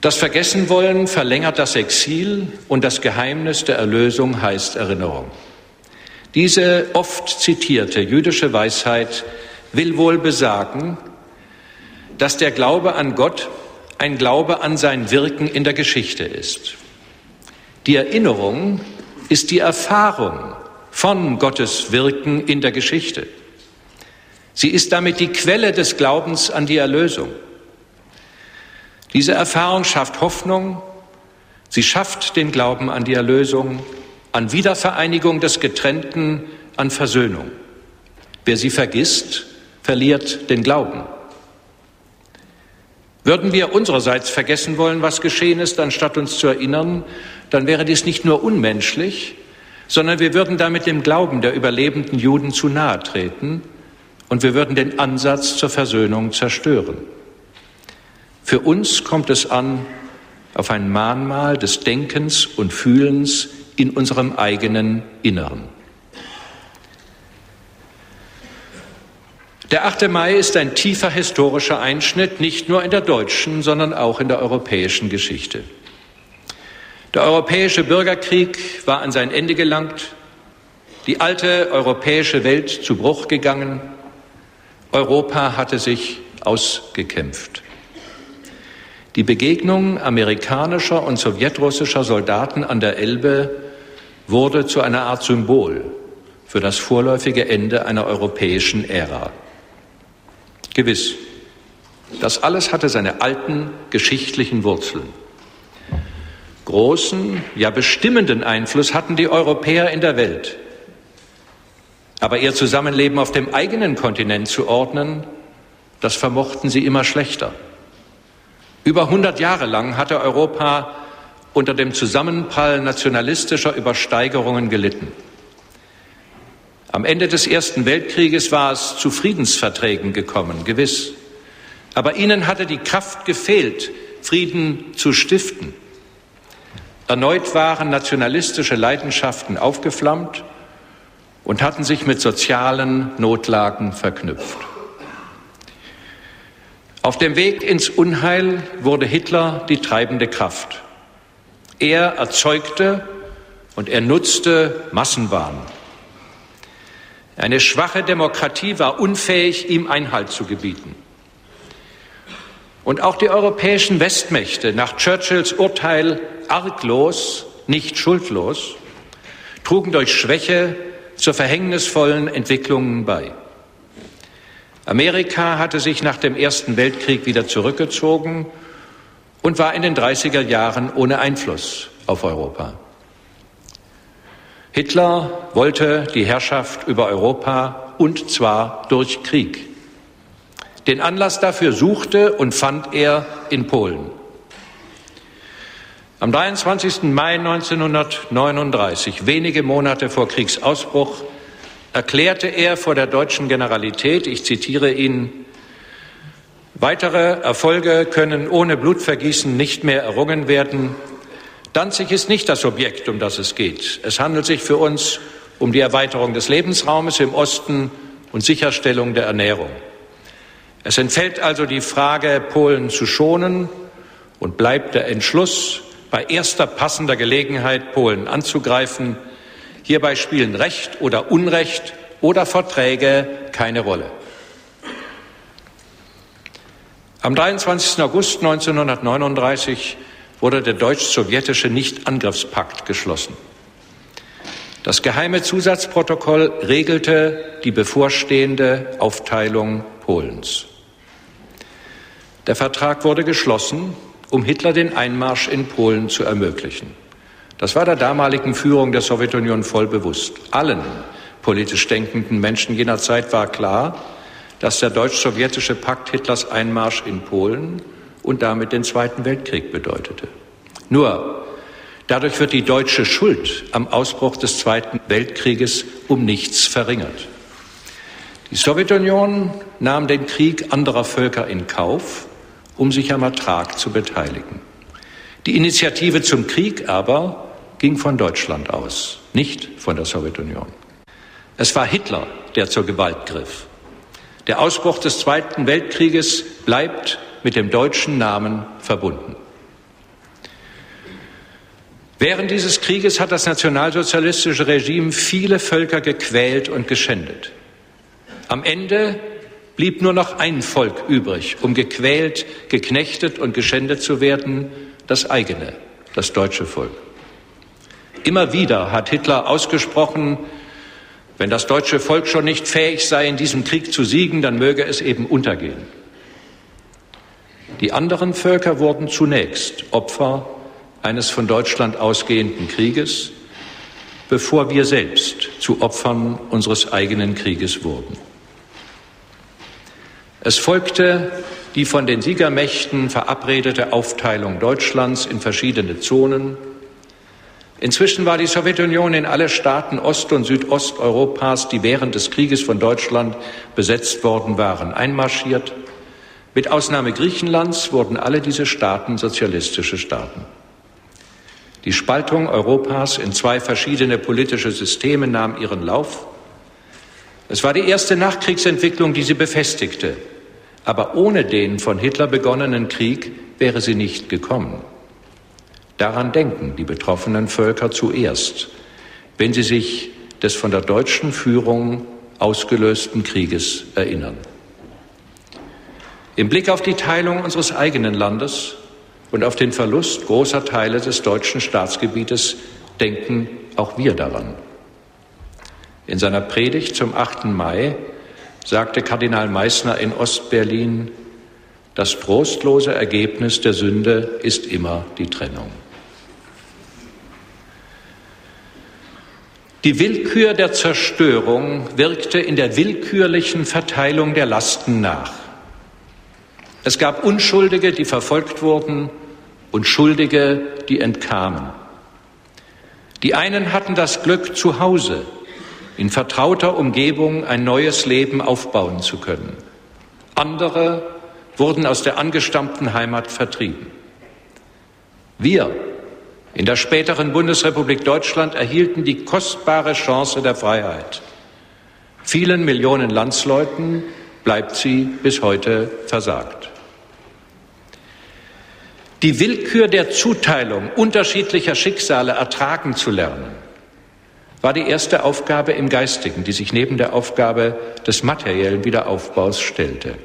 Das 0.00 0.16
Vergessenwollen 0.16 1.06
verlängert 1.06 1.58
das 1.58 1.74
Exil 1.74 2.48
und 2.68 2.84
das 2.84 3.00
Geheimnis 3.00 3.64
der 3.64 3.76
Erlösung 3.76 4.42
heißt 4.42 4.76
Erinnerung. 4.76 5.30
Diese 6.34 6.86
oft 6.92 7.28
zitierte 7.28 8.00
jüdische 8.00 8.52
Weisheit 8.52 9.24
will 9.72 9.96
wohl 9.96 10.18
besagen, 10.18 10.98
dass 12.18 12.36
der 12.36 12.50
Glaube 12.50 12.94
an 12.94 13.14
Gott 13.14 13.48
ein 13.98 14.18
Glaube 14.18 14.60
an 14.62 14.76
sein 14.76 15.10
Wirken 15.10 15.48
in 15.48 15.64
der 15.64 15.72
Geschichte 15.72 16.24
ist. 16.24 16.74
Die 17.86 17.96
Erinnerung 17.96 18.80
ist 19.28 19.50
die 19.50 19.58
Erfahrung 19.58 20.54
von 20.90 21.38
Gottes 21.38 21.92
Wirken 21.92 22.46
in 22.46 22.60
der 22.60 22.72
Geschichte. 22.72 23.26
Sie 24.54 24.70
ist 24.70 24.92
damit 24.92 25.20
die 25.20 25.28
Quelle 25.28 25.72
des 25.72 25.96
Glaubens 25.96 26.50
an 26.50 26.66
die 26.66 26.78
Erlösung. 26.78 27.28
Diese 29.12 29.32
Erfahrung 29.32 29.84
schafft 29.84 30.20
Hoffnung, 30.20 30.82
sie 31.68 31.82
schafft 31.82 32.36
den 32.36 32.52
Glauben 32.52 32.90
an 32.90 33.04
die 33.04 33.14
Erlösung, 33.14 33.80
an 34.32 34.52
Wiedervereinigung 34.52 35.40
des 35.40 35.60
Getrennten, 35.60 36.44
an 36.76 36.90
Versöhnung. 36.90 37.50
Wer 38.44 38.56
sie 38.56 38.70
vergisst, 38.70 39.46
verliert 39.82 40.50
den 40.50 40.62
Glauben. 40.62 41.04
Würden 43.26 43.52
wir 43.52 43.74
unsererseits 43.74 44.30
vergessen 44.30 44.78
wollen, 44.78 45.02
was 45.02 45.20
geschehen 45.20 45.58
ist, 45.58 45.80
anstatt 45.80 46.16
uns 46.16 46.38
zu 46.38 46.46
erinnern, 46.46 47.02
dann 47.50 47.66
wäre 47.66 47.84
dies 47.84 48.04
nicht 48.04 48.24
nur 48.24 48.44
unmenschlich, 48.44 49.34
sondern 49.88 50.20
wir 50.20 50.32
würden 50.32 50.58
damit 50.58 50.86
dem 50.86 51.02
Glauben 51.02 51.40
der 51.40 51.52
überlebenden 51.52 52.20
Juden 52.20 52.52
zu 52.52 52.68
nahe 52.68 53.00
treten 53.00 53.62
und 54.28 54.44
wir 54.44 54.54
würden 54.54 54.76
den 54.76 55.00
Ansatz 55.00 55.56
zur 55.56 55.70
Versöhnung 55.70 56.30
zerstören. 56.30 56.98
Für 58.44 58.60
uns 58.60 59.02
kommt 59.02 59.28
es 59.28 59.50
an 59.50 59.84
auf 60.54 60.70
ein 60.70 60.88
Mahnmal 60.88 61.56
des 61.58 61.80
Denkens 61.80 62.46
und 62.46 62.72
Fühlens 62.72 63.48
in 63.74 63.90
unserem 63.90 64.36
eigenen 64.36 65.02
Inneren. 65.24 65.75
Der 69.76 69.84
8. 69.84 70.08
Mai 70.08 70.32
ist 70.32 70.56
ein 70.56 70.74
tiefer 70.74 71.10
historischer 71.10 71.78
Einschnitt, 71.78 72.40
nicht 72.40 72.70
nur 72.70 72.82
in 72.82 72.90
der 72.90 73.02
deutschen, 73.02 73.62
sondern 73.62 73.92
auch 73.92 74.20
in 74.20 74.28
der 74.28 74.40
europäischen 74.40 75.10
Geschichte. 75.10 75.64
Der 77.12 77.24
europäische 77.24 77.84
Bürgerkrieg 77.84 78.56
war 78.86 79.02
an 79.02 79.12
sein 79.12 79.30
Ende 79.30 79.54
gelangt, 79.54 80.14
die 81.06 81.20
alte 81.20 81.68
europäische 81.72 82.42
Welt 82.42 82.70
zu 82.70 82.96
Bruch 82.96 83.28
gegangen, 83.28 83.82
Europa 84.92 85.58
hatte 85.58 85.78
sich 85.78 86.20
ausgekämpft. 86.40 87.62
Die 89.14 89.24
Begegnung 89.24 90.00
amerikanischer 90.00 91.02
und 91.02 91.18
sowjetrussischer 91.18 92.02
Soldaten 92.02 92.64
an 92.64 92.80
der 92.80 92.96
Elbe 92.96 93.50
wurde 94.26 94.64
zu 94.64 94.80
einer 94.80 95.02
Art 95.02 95.22
Symbol 95.22 95.84
für 96.46 96.60
das 96.60 96.78
vorläufige 96.78 97.46
Ende 97.46 97.84
einer 97.84 98.06
europäischen 98.06 98.88
Ära. 98.88 99.32
Gewiss, 100.76 101.14
das 102.20 102.42
alles 102.42 102.70
hatte 102.70 102.90
seine 102.90 103.22
alten 103.22 103.70
geschichtlichen 103.88 104.62
Wurzeln. 104.62 105.08
Großen, 106.66 107.42
ja 107.54 107.70
bestimmenden 107.70 108.44
Einfluss 108.44 108.92
hatten 108.92 109.16
die 109.16 109.28
Europäer 109.28 109.90
in 109.90 110.02
der 110.02 110.18
Welt. 110.18 110.58
Aber 112.20 112.38
ihr 112.38 112.54
Zusammenleben 112.54 113.18
auf 113.18 113.32
dem 113.32 113.54
eigenen 113.54 113.94
Kontinent 113.94 114.48
zu 114.48 114.68
ordnen, 114.68 115.24
das 116.00 116.14
vermochten 116.14 116.68
sie 116.68 116.84
immer 116.84 117.04
schlechter. 117.04 117.54
Über 118.84 119.04
100 119.04 119.40
Jahre 119.40 119.64
lang 119.64 119.96
hatte 119.96 120.20
Europa 120.20 120.94
unter 121.54 121.72
dem 121.72 121.94
Zusammenprall 121.94 122.82
nationalistischer 122.82 123.74
Übersteigerungen 123.74 124.68
gelitten. 124.68 125.10
Am 126.92 127.04
Ende 127.04 127.28
des 127.28 127.46
Ersten 127.46 127.84
Weltkrieges 127.84 128.52
war 128.52 128.72
es 128.72 128.96
zu 128.98 129.10
Friedensverträgen 129.10 130.12
gekommen, 130.12 130.64
gewiss. 130.64 131.12
Aber 131.94 132.16
ihnen 132.16 132.46
hatte 132.46 132.66
die 132.66 132.78
Kraft 132.78 133.24
gefehlt, 133.24 133.90
Frieden 134.22 134.94
zu 134.96 135.12
stiften. 135.12 135.74
Erneut 137.08 137.54
waren 137.54 137.90
nationalistische 137.90 138.74
Leidenschaften 138.74 139.56
aufgeflammt 139.56 140.42
und 141.44 141.62
hatten 141.62 141.84
sich 141.84 142.06
mit 142.06 142.20
sozialen 142.20 143.12
Notlagen 143.18 143.92
verknüpft. 143.92 144.58
Auf 147.02 147.18
dem 147.18 147.36
Weg 147.36 147.62
ins 147.62 147.88
Unheil 147.88 148.64
wurde 148.80 149.06
Hitler 149.06 149.64
die 149.68 149.80
treibende 149.80 150.26
Kraft. 150.26 150.82
Er 151.78 152.16
erzeugte 152.16 153.06
und 153.76 153.88
er 153.88 154.00
nutzte 154.00 154.82
Massenwahn. 154.90 155.56
Eine 157.36 157.60
schwache 157.60 158.02
Demokratie 158.02 158.78
war 158.78 158.98
unfähig, 158.98 159.68
ihm 159.68 159.88
Einhalt 159.88 160.30
zu 160.30 160.44
gebieten. 160.44 160.94
Und 162.82 163.02
auch 163.02 163.16
die 163.16 163.28
europäischen 163.28 164.00
Westmächte, 164.00 164.72
nach 164.72 164.96
Churchills 164.96 165.52
Urteil 165.52 166.20
arglos, 166.48 167.46
nicht 167.66 167.98
schuldlos, 167.98 168.76
trugen 169.64 169.92
durch 169.92 170.14
Schwäche 170.14 170.76
zur 171.16 171.34
verhängnisvollen 171.34 172.28
Entwicklungen 172.28 173.04
bei. 173.04 173.32
Amerika 174.86 175.58
hatte 175.58 175.80
sich 175.80 176.02
nach 176.02 176.16
dem 176.16 176.36
Ersten 176.36 176.76
Weltkrieg 176.76 177.26
wieder 177.26 177.48
zurückgezogen 177.48 178.46
und 179.42 179.58
war 179.58 179.74
in 179.74 179.82
den 179.82 179.96
30er 179.96 180.42
Jahren 180.42 180.92
ohne 180.94 181.18
Einfluss 181.18 181.88
auf 182.06 182.22
Europa. 182.22 182.74
Hitler 184.76 185.48
wollte 185.54 186.06
die 186.14 186.26
Herrschaft 186.26 186.86
über 186.86 187.06
Europa 187.06 187.94
und 187.96 188.28
zwar 188.30 188.82
durch 188.90 189.22
Krieg. 189.22 189.70
Den 190.86 191.00
Anlass 191.00 191.40
dafür 191.40 191.72
suchte 191.72 192.34
und 192.34 192.54
fand 192.54 192.92
er 192.92 193.24
in 193.48 193.68
Polen. 193.68 194.10
Am 196.20 196.30
23. 196.30 197.04
Mai 197.04 197.36
1939, 197.36 199.24
wenige 199.24 199.62
Monate 199.62 200.10
vor 200.10 200.28
Kriegsausbruch, 200.28 201.24
erklärte 201.94 202.48
er 202.48 202.76
vor 202.76 202.94
der 202.94 203.06
deutschen 203.06 203.48
Generalität, 203.48 204.26
ich 204.26 204.44
zitiere 204.44 204.92
ihn, 204.92 205.46
weitere 206.74 207.40
Erfolge 207.40 208.04
können 208.04 208.46
ohne 208.46 208.76
Blutvergießen 208.76 209.56
nicht 209.56 209.84
mehr 209.84 210.02
errungen 210.02 210.48
werden. 210.48 210.94
Danzig 211.76 212.10
ist 212.10 212.30
nicht 212.30 212.48
das 212.48 212.64
Objekt, 212.64 213.06
um 213.06 213.18
das 213.18 213.38
es 213.38 213.54
geht. 213.54 214.00
Es 214.02 214.18
handelt 214.18 214.46
sich 214.46 214.62
für 214.62 214.78
uns 214.78 215.20
um 215.58 215.72
die 215.72 215.80
Erweiterung 215.80 216.32
des 216.32 216.48
Lebensraumes 216.48 217.20
im 217.20 217.34
Osten 217.34 217.90
und 218.32 218.42
Sicherstellung 218.42 219.12
der 219.12 219.26
Ernährung. 219.26 219.68
Es 220.84 220.96
entfällt 220.96 221.38
also 221.38 221.66
die 221.66 221.82
Frage, 221.82 222.40
Polen 222.40 222.88
zu 222.88 223.04
schonen 223.04 223.68
und 224.40 224.56
bleibt 224.56 224.94
der 224.94 225.08
Entschluss, 225.08 225.82
bei 226.10 226.24
erster 226.24 226.66
passender 226.66 227.14
Gelegenheit 227.14 227.92
Polen 227.92 228.26
anzugreifen. 228.26 229.18
Hierbei 229.82 230.16
spielen 230.16 230.54
Recht 230.54 231.02
oder 231.02 231.30
Unrecht 231.30 231.92
oder 232.22 232.46
Verträge 232.46 233.28
keine 233.52 233.80
Rolle. 233.80 234.10
Am 237.20 237.34
23. 237.34 238.02
August 238.02 238.38
1939 238.38 239.98
wurde 240.40 240.62
der 240.62 240.74
deutsch-sowjetische 240.74 241.68
Nichtangriffspakt 241.68 242.86
geschlossen. 242.86 243.34
Das 244.82 245.02
geheime 245.02 245.42
Zusatzprotokoll 245.42 246.52
regelte 246.62 247.58
die 247.64 247.72
bevorstehende 247.72 248.96
Aufteilung 249.00 249.84
Polens. 250.02 250.66
Der 252.46 252.54
Vertrag 252.54 253.04
wurde 253.04 253.24
geschlossen, 253.24 253.94
um 254.30 254.44
Hitler 254.44 254.72
den 254.72 254.96
Einmarsch 254.96 255.48
in 255.48 255.66
Polen 255.66 256.08
zu 256.08 256.22
ermöglichen. 256.22 256.94
Das 257.58 257.74
war 257.74 257.84
der 257.84 257.96
damaligen 257.96 258.54
Führung 258.54 258.92
der 258.92 259.00
Sowjetunion 259.00 259.64
voll 259.64 259.88
bewusst. 259.88 260.34
Allen 260.52 260.82
politisch 261.42 261.86
denkenden 261.86 262.38
Menschen 262.38 262.76
jener 262.76 262.98
Zeit 262.98 263.32
war 263.32 263.46
klar, 263.46 263.96
dass 264.58 264.80
der 264.80 264.90
deutsch-sowjetische 264.90 265.74
Pakt 265.74 266.10
Hitlers 266.10 266.50
Einmarsch 266.50 267.02
in 267.06 267.20
Polen 267.20 267.82
und 268.26 268.42
damit 268.42 268.72
den 268.72 268.84
Zweiten 268.84 269.24
Weltkrieg 269.24 269.72
bedeutete. 269.72 270.28
Nur 270.90 271.46
dadurch 272.08 272.38
wird 272.38 272.52
die 272.52 272.62
deutsche 272.62 273.06
Schuld 273.06 273.64
am 273.72 273.88
Ausbruch 273.88 274.36
des 274.36 274.58
Zweiten 274.58 275.00
Weltkrieges 275.08 275.84
um 276.08 276.24
nichts 276.24 276.66
verringert. 276.66 277.28
Die 278.50 278.56
Sowjetunion 278.56 279.52
nahm 279.80 280.06
den 280.06 280.26
Krieg 280.26 280.72
anderer 280.72 281.04
Völker 281.04 281.46
in 281.46 281.66
Kauf, 281.66 282.26
um 282.76 282.92
sich 282.92 283.12
am 283.12 283.22
Ertrag 283.22 283.78
zu 283.78 283.90
beteiligen. 283.90 284.60
Die 285.46 285.56
Initiative 285.56 286.22
zum 286.22 286.46
Krieg 286.46 286.88
aber 286.88 287.48
ging 287.78 287.96
von 287.96 288.16
Deutschland 288.16 288.70
aus, 288.70 289.20
nicht 289.32 289.68
von 289.78 289.96
der 289.96 290.04
Sowjetunion. 290.04 290.66
Es 291.56 291.74
war 291.76 291.86
Hitler, 291.86 292.26
der 292.56 292.68
zur 292.68 292.84
Gewalt 292.84 293.26
griff. 293.26 293.66
Der 294.46 294.60
Ausbruch 294.60 294.98
des 294.98 295.20
Zweiten 295.20 295.66
Weltkrieges 295.66 296.44
bleibt 296.64 297.18
mit 297.46 297.54
dem 297.54 297.70
deutschen 297.70 298.18
Namen 298.18 298.66
verbunden. 298.80 299.36
Während 302.18 302.50
dieses 302.50 302.80
Krieges 302.80 303.20
hat 303.20 303.30
das 303.30 303.46
nationalsozialistische 303.46 304.66
Regime 304.66 305.12
viele 305.12 305.60
Völker 305.60 306.00
gequält 306.00 306.68
und 306.68 306.88
geschändet. 306.88 307.52
Am 308.48 308.64
Ende 308.64 309.20
blieb 309.76 310.02
nur 310.02 310.12
noch 310.12 310.40
ein 310.40 310.60
Volk 310.60 311.04
übrig, 311.06 311.58
um 311.62 311.72
gequält, 311.72 312.46
geknechtet 312.68 313.38
und 313.38 313.54
geschändet 313.54 314.02
zu 314.02 314.20
werden, 314.20 314.72
das 315.06 315.30
eigene, 315.30 315.74
das 316.16 316.32
deutsche 316.32 316.66
Volk. 316.66 316.96
Immer 318.24 318.52
wieder 318.52 318.90
hat 318.90 319.10
Hitler 319.10 319.48
ausgesprochen, 319.48 320.36
wenn 321.38 321.50
das 321.50 321.68
deutsche 321.68 322.00
Volk 322.00 322.26
schon 322.26 322.44
nicht 322.44 322.66
fähig 322.66 323.06
sei, 323.06 323.28
in 323.28 323.36
diesem 323.36 323.62
Krieg 323.62 323.92
zu 323.92 324.02
siegen, 324.02 324.42
dann 324.42 324.58
möge 324.58 324.84
es 324.84 325.00
eben 325.00 325.26
untergehen. 325.26 326.05
Die 327.80 327.92
anderen 327.92 328.32
Völker 328.32 328.78
wurden 328.78 329.08
zunächst 329.08 329.84
Opfer 329.90 330.46
eines 331.02 331.30
von 331.30 331.46
Deutschland 331.46 331.96
ausgehenden 331.96 332.68
Krieges, 332.68 333.32
bevor 334.28 334.70
wir 334.70 334.84
selbst 334.84 335.48
zu 335.60 335.82
Opfern 335.82 336.38
unseres 336.50 336.92
eigenen 336.92 337.34
Krieges 337.34 337.84
wurden. 337.84 338.16
Es 340.40 340.58
folgte 340.58 341.44
die 341.74 341.84
von 341.84 342.06
den 342.06 342.22
Siegermächten 342.22 343.10
verabredete 343.10 343.92
Aufteilung 343.92 344.58
Deutschlands 344.58 345.26
in 345.26 345.40
verschiedene 345.40 346.00
Zonen. 346.00 346.56
Inzwischen 347.80 348.24
war 348.24 348.38
die 348.38 348.46
Sowjetunion 348.46 349.12
in 349.12 349.26
alle 349.26 349.50
Staaten 349.50 349.98
Ost- 349.98 350.32
und 350.32 350.44
Südosteuropas, 350.44 351.68
die 351.68 351.82
während 351.82 352.14
des 352.14 352.30
Krieges 352.30 352.62
von 352.62 352.80
Deutschland 352.80 353.36
besetzt 353.74 354.24
worden 354.24 354.56
waren, 354.56 354.94
einmarschiert. 354.94 355.74
Mit 356.56 356.70
Ausnahme 356.70 357.12
Griechenlands 357.12 357.92
wurden 357.92 358.16
alle 358.16 358.40
diese 358.40 358.64
Staaten 358.64 359.18
sozialistische 359.18 359.98
Staaten. 359.98 360.46
Die 361.84 361.92
Spaltung 361.92 362.48
Europas 362.48 363.18
in 363.18 363.32
zwei 363.32 363.60
verschiedene 363.60 364.16
politische 364.16 364.70
Systeme 364.70 365.26
nahm 365.26 365.60
ihren 365.60 365.82
Lauf. 365.82 366.26
Es 367.50 367.62
war 367.62 367.74
die 367.74 367.86
erste 367.86 368.16
Nachkriegsentwicklung, 368.16 369.12
die 369.12 369.22
sie 369.22 369.34
befestigte. 369.34 370.16
Aber 370.86 371.14
ohne 371.14 371.44
den 371.44 371.78
von 371.78 371.98
Hitler 371.98 372.26
begonnenen 372.26 372.88
Krieg 372.88 373.32
wäre 373.58 373.82
sie 373.82 373.94
nicht 373.94 374.30
gekommen. 374.30 374.80
Daran 375.98 376.32
denken 376.32 376.74
die 376.74 376.84
betroffenen 376.84 377.48
Völker 377.48 377.90
zuerst, 377.90 378.68
wenn 379.36 379.52
sie 379.52 379.62
sich 379.62 380.08
des 380.42 380.54
von 380.54 380.70
der 380.70 380.80
deutschen 380.80 381.34
Führung 381.34 382.06
ausgelösten 382.38 383.24
Krieges 383.24 383.84
erinnern. 383.94 384.38
Im 386.36 386.50
Blick 386.50 386.68
auf 386.68 386.82
die 386.82 386.94
Teilung 386.94 387.42
unseres 387.42 387.74
eigenen 387.74 388.12
Landes 388.12 388.74
und 389.30 389.42
auf 389.42 389.56
den 389.56 389.72
Verlust 389.72 390.26
großer 390.26 390.64
Teile 390.64 391.00
des 391.00 391.22
deutschen 391.22 391.62
Staatsgebietes 391.62 392.56
denken 393.00 393.48
auch 393.76 393.96
wir 393.96 394.14
daran. 394.14 394.54
In 396.06 396.18
seiner 396.18 396.42
Predigt 396.42 396.94
zum 396.94 397.14
8. 397.14 397.46
Mai 397.46 397.96
sagte 398.64 399.00
Kardinal 399.00 399.48
Meissner 399.48 399.98
in 399.98 400.12
Ostberlin, 400.12 401.10
das 401.94 402.20
trostlose 402.20 402.94
Ergebnis 402.94 403.62
der 403.62 403.72
Sünde 403.72 404.38
ist 404.42 404.66
immer 404.66 405.06
die 405.16 405.26
Trennung. 405.28 405.70
Die 409.84 409.98
Willkür 409.98 410.52
der 410.52 410.72
Zerstörung 410.72 411.88
wirkte 411.96 412.38
in 412.38 412.56
der 412.56 412.76
willkürlichen 412.76 413.64
Verteilung 413.64 414.34
der 414.34 414.44
Lasten 414.44 415.00
nach. 415.00 415.45
Es 416.86 417.00
gab 417.00 417.24
Unschuldige, 417.24 417.90
die 417.90 418.04
verfolgt 418.04 418.62
wurden, 418.62 419.10
und 419.72 419.88
Schuldige, 419.88 420.62
die 420.88 421.00
entkamen. 421.00 421.70
Die 423.24 423.34
einen 423.34 423.72
hatten 423.72 423.96
das 423.96 424.22
Glück, 424.22 424.56
zu 424.56 424.78
Hause 424.78 425.22
in 425.96 426.10
vertrauter 426.10 426.76
Umgebung 426.76 427.44
ein 427.44 427.64
neues 427.64 428.06
Leben 428.06 428.40
aufbauen 428.40 429.00
zu 429.00 429.18
können. 429.18 429.56
Andere 430.36 431.02
wurden 431.56 431.86
aus 431.86 432.04
der 432.04 432.18
angestammten 432.18 432.94
Heimat 432.94 433.32
vertrieben. 433.32 433.88
Wir 435.38 435.74
in 436.54 436.66
der 436.66 436.76
späteren 436.76 437.32
Bundesrepublik 437.32 438.04
Deutschland 438.04 438.54
erhielten 438.54 439.02
die 439.02 439.24
kostbare 439.24 439.94
Chance 439.94 440.40
der 440.40 440.54
Freiheit. 440.54 441.20
Vielen 442.22 442.64
Millionen 442.64 443.10
Landsleuten 443.10 444.04
bleibt 444.44 444.76
sie 444.76 445.08
bis 445.24 445.42
heute 445.42 445.90
versagt. 446.06 446.70
Die 449.22 449.40
Willkür 449.40 449.88
der 449.88 450.10
Zuteilung 450.10 450.90
unterschiedlicher 450.94 451.74
Schicksale 451.74 452.32
ertragen 452.32 452.94
zu 452.94 453.10
lernen, 453.10 453.54
war 454.60 454.72
die 454.72 454.88
erste 454.88 455.24
Aufgabe 455.24 455.72
im 455.72 455.88
Geistigen, 455.88 456.44
die 456.44 456.52
sich 456.52 456.72
neben 456.72 456.98
der 456.98 457.12
Aufgabe 457.12 457.78
des 458.06 458.22
materiellen 458.22 458.84
Wiederaufbaus 458.84 459.60
stellte. 459.60 460.16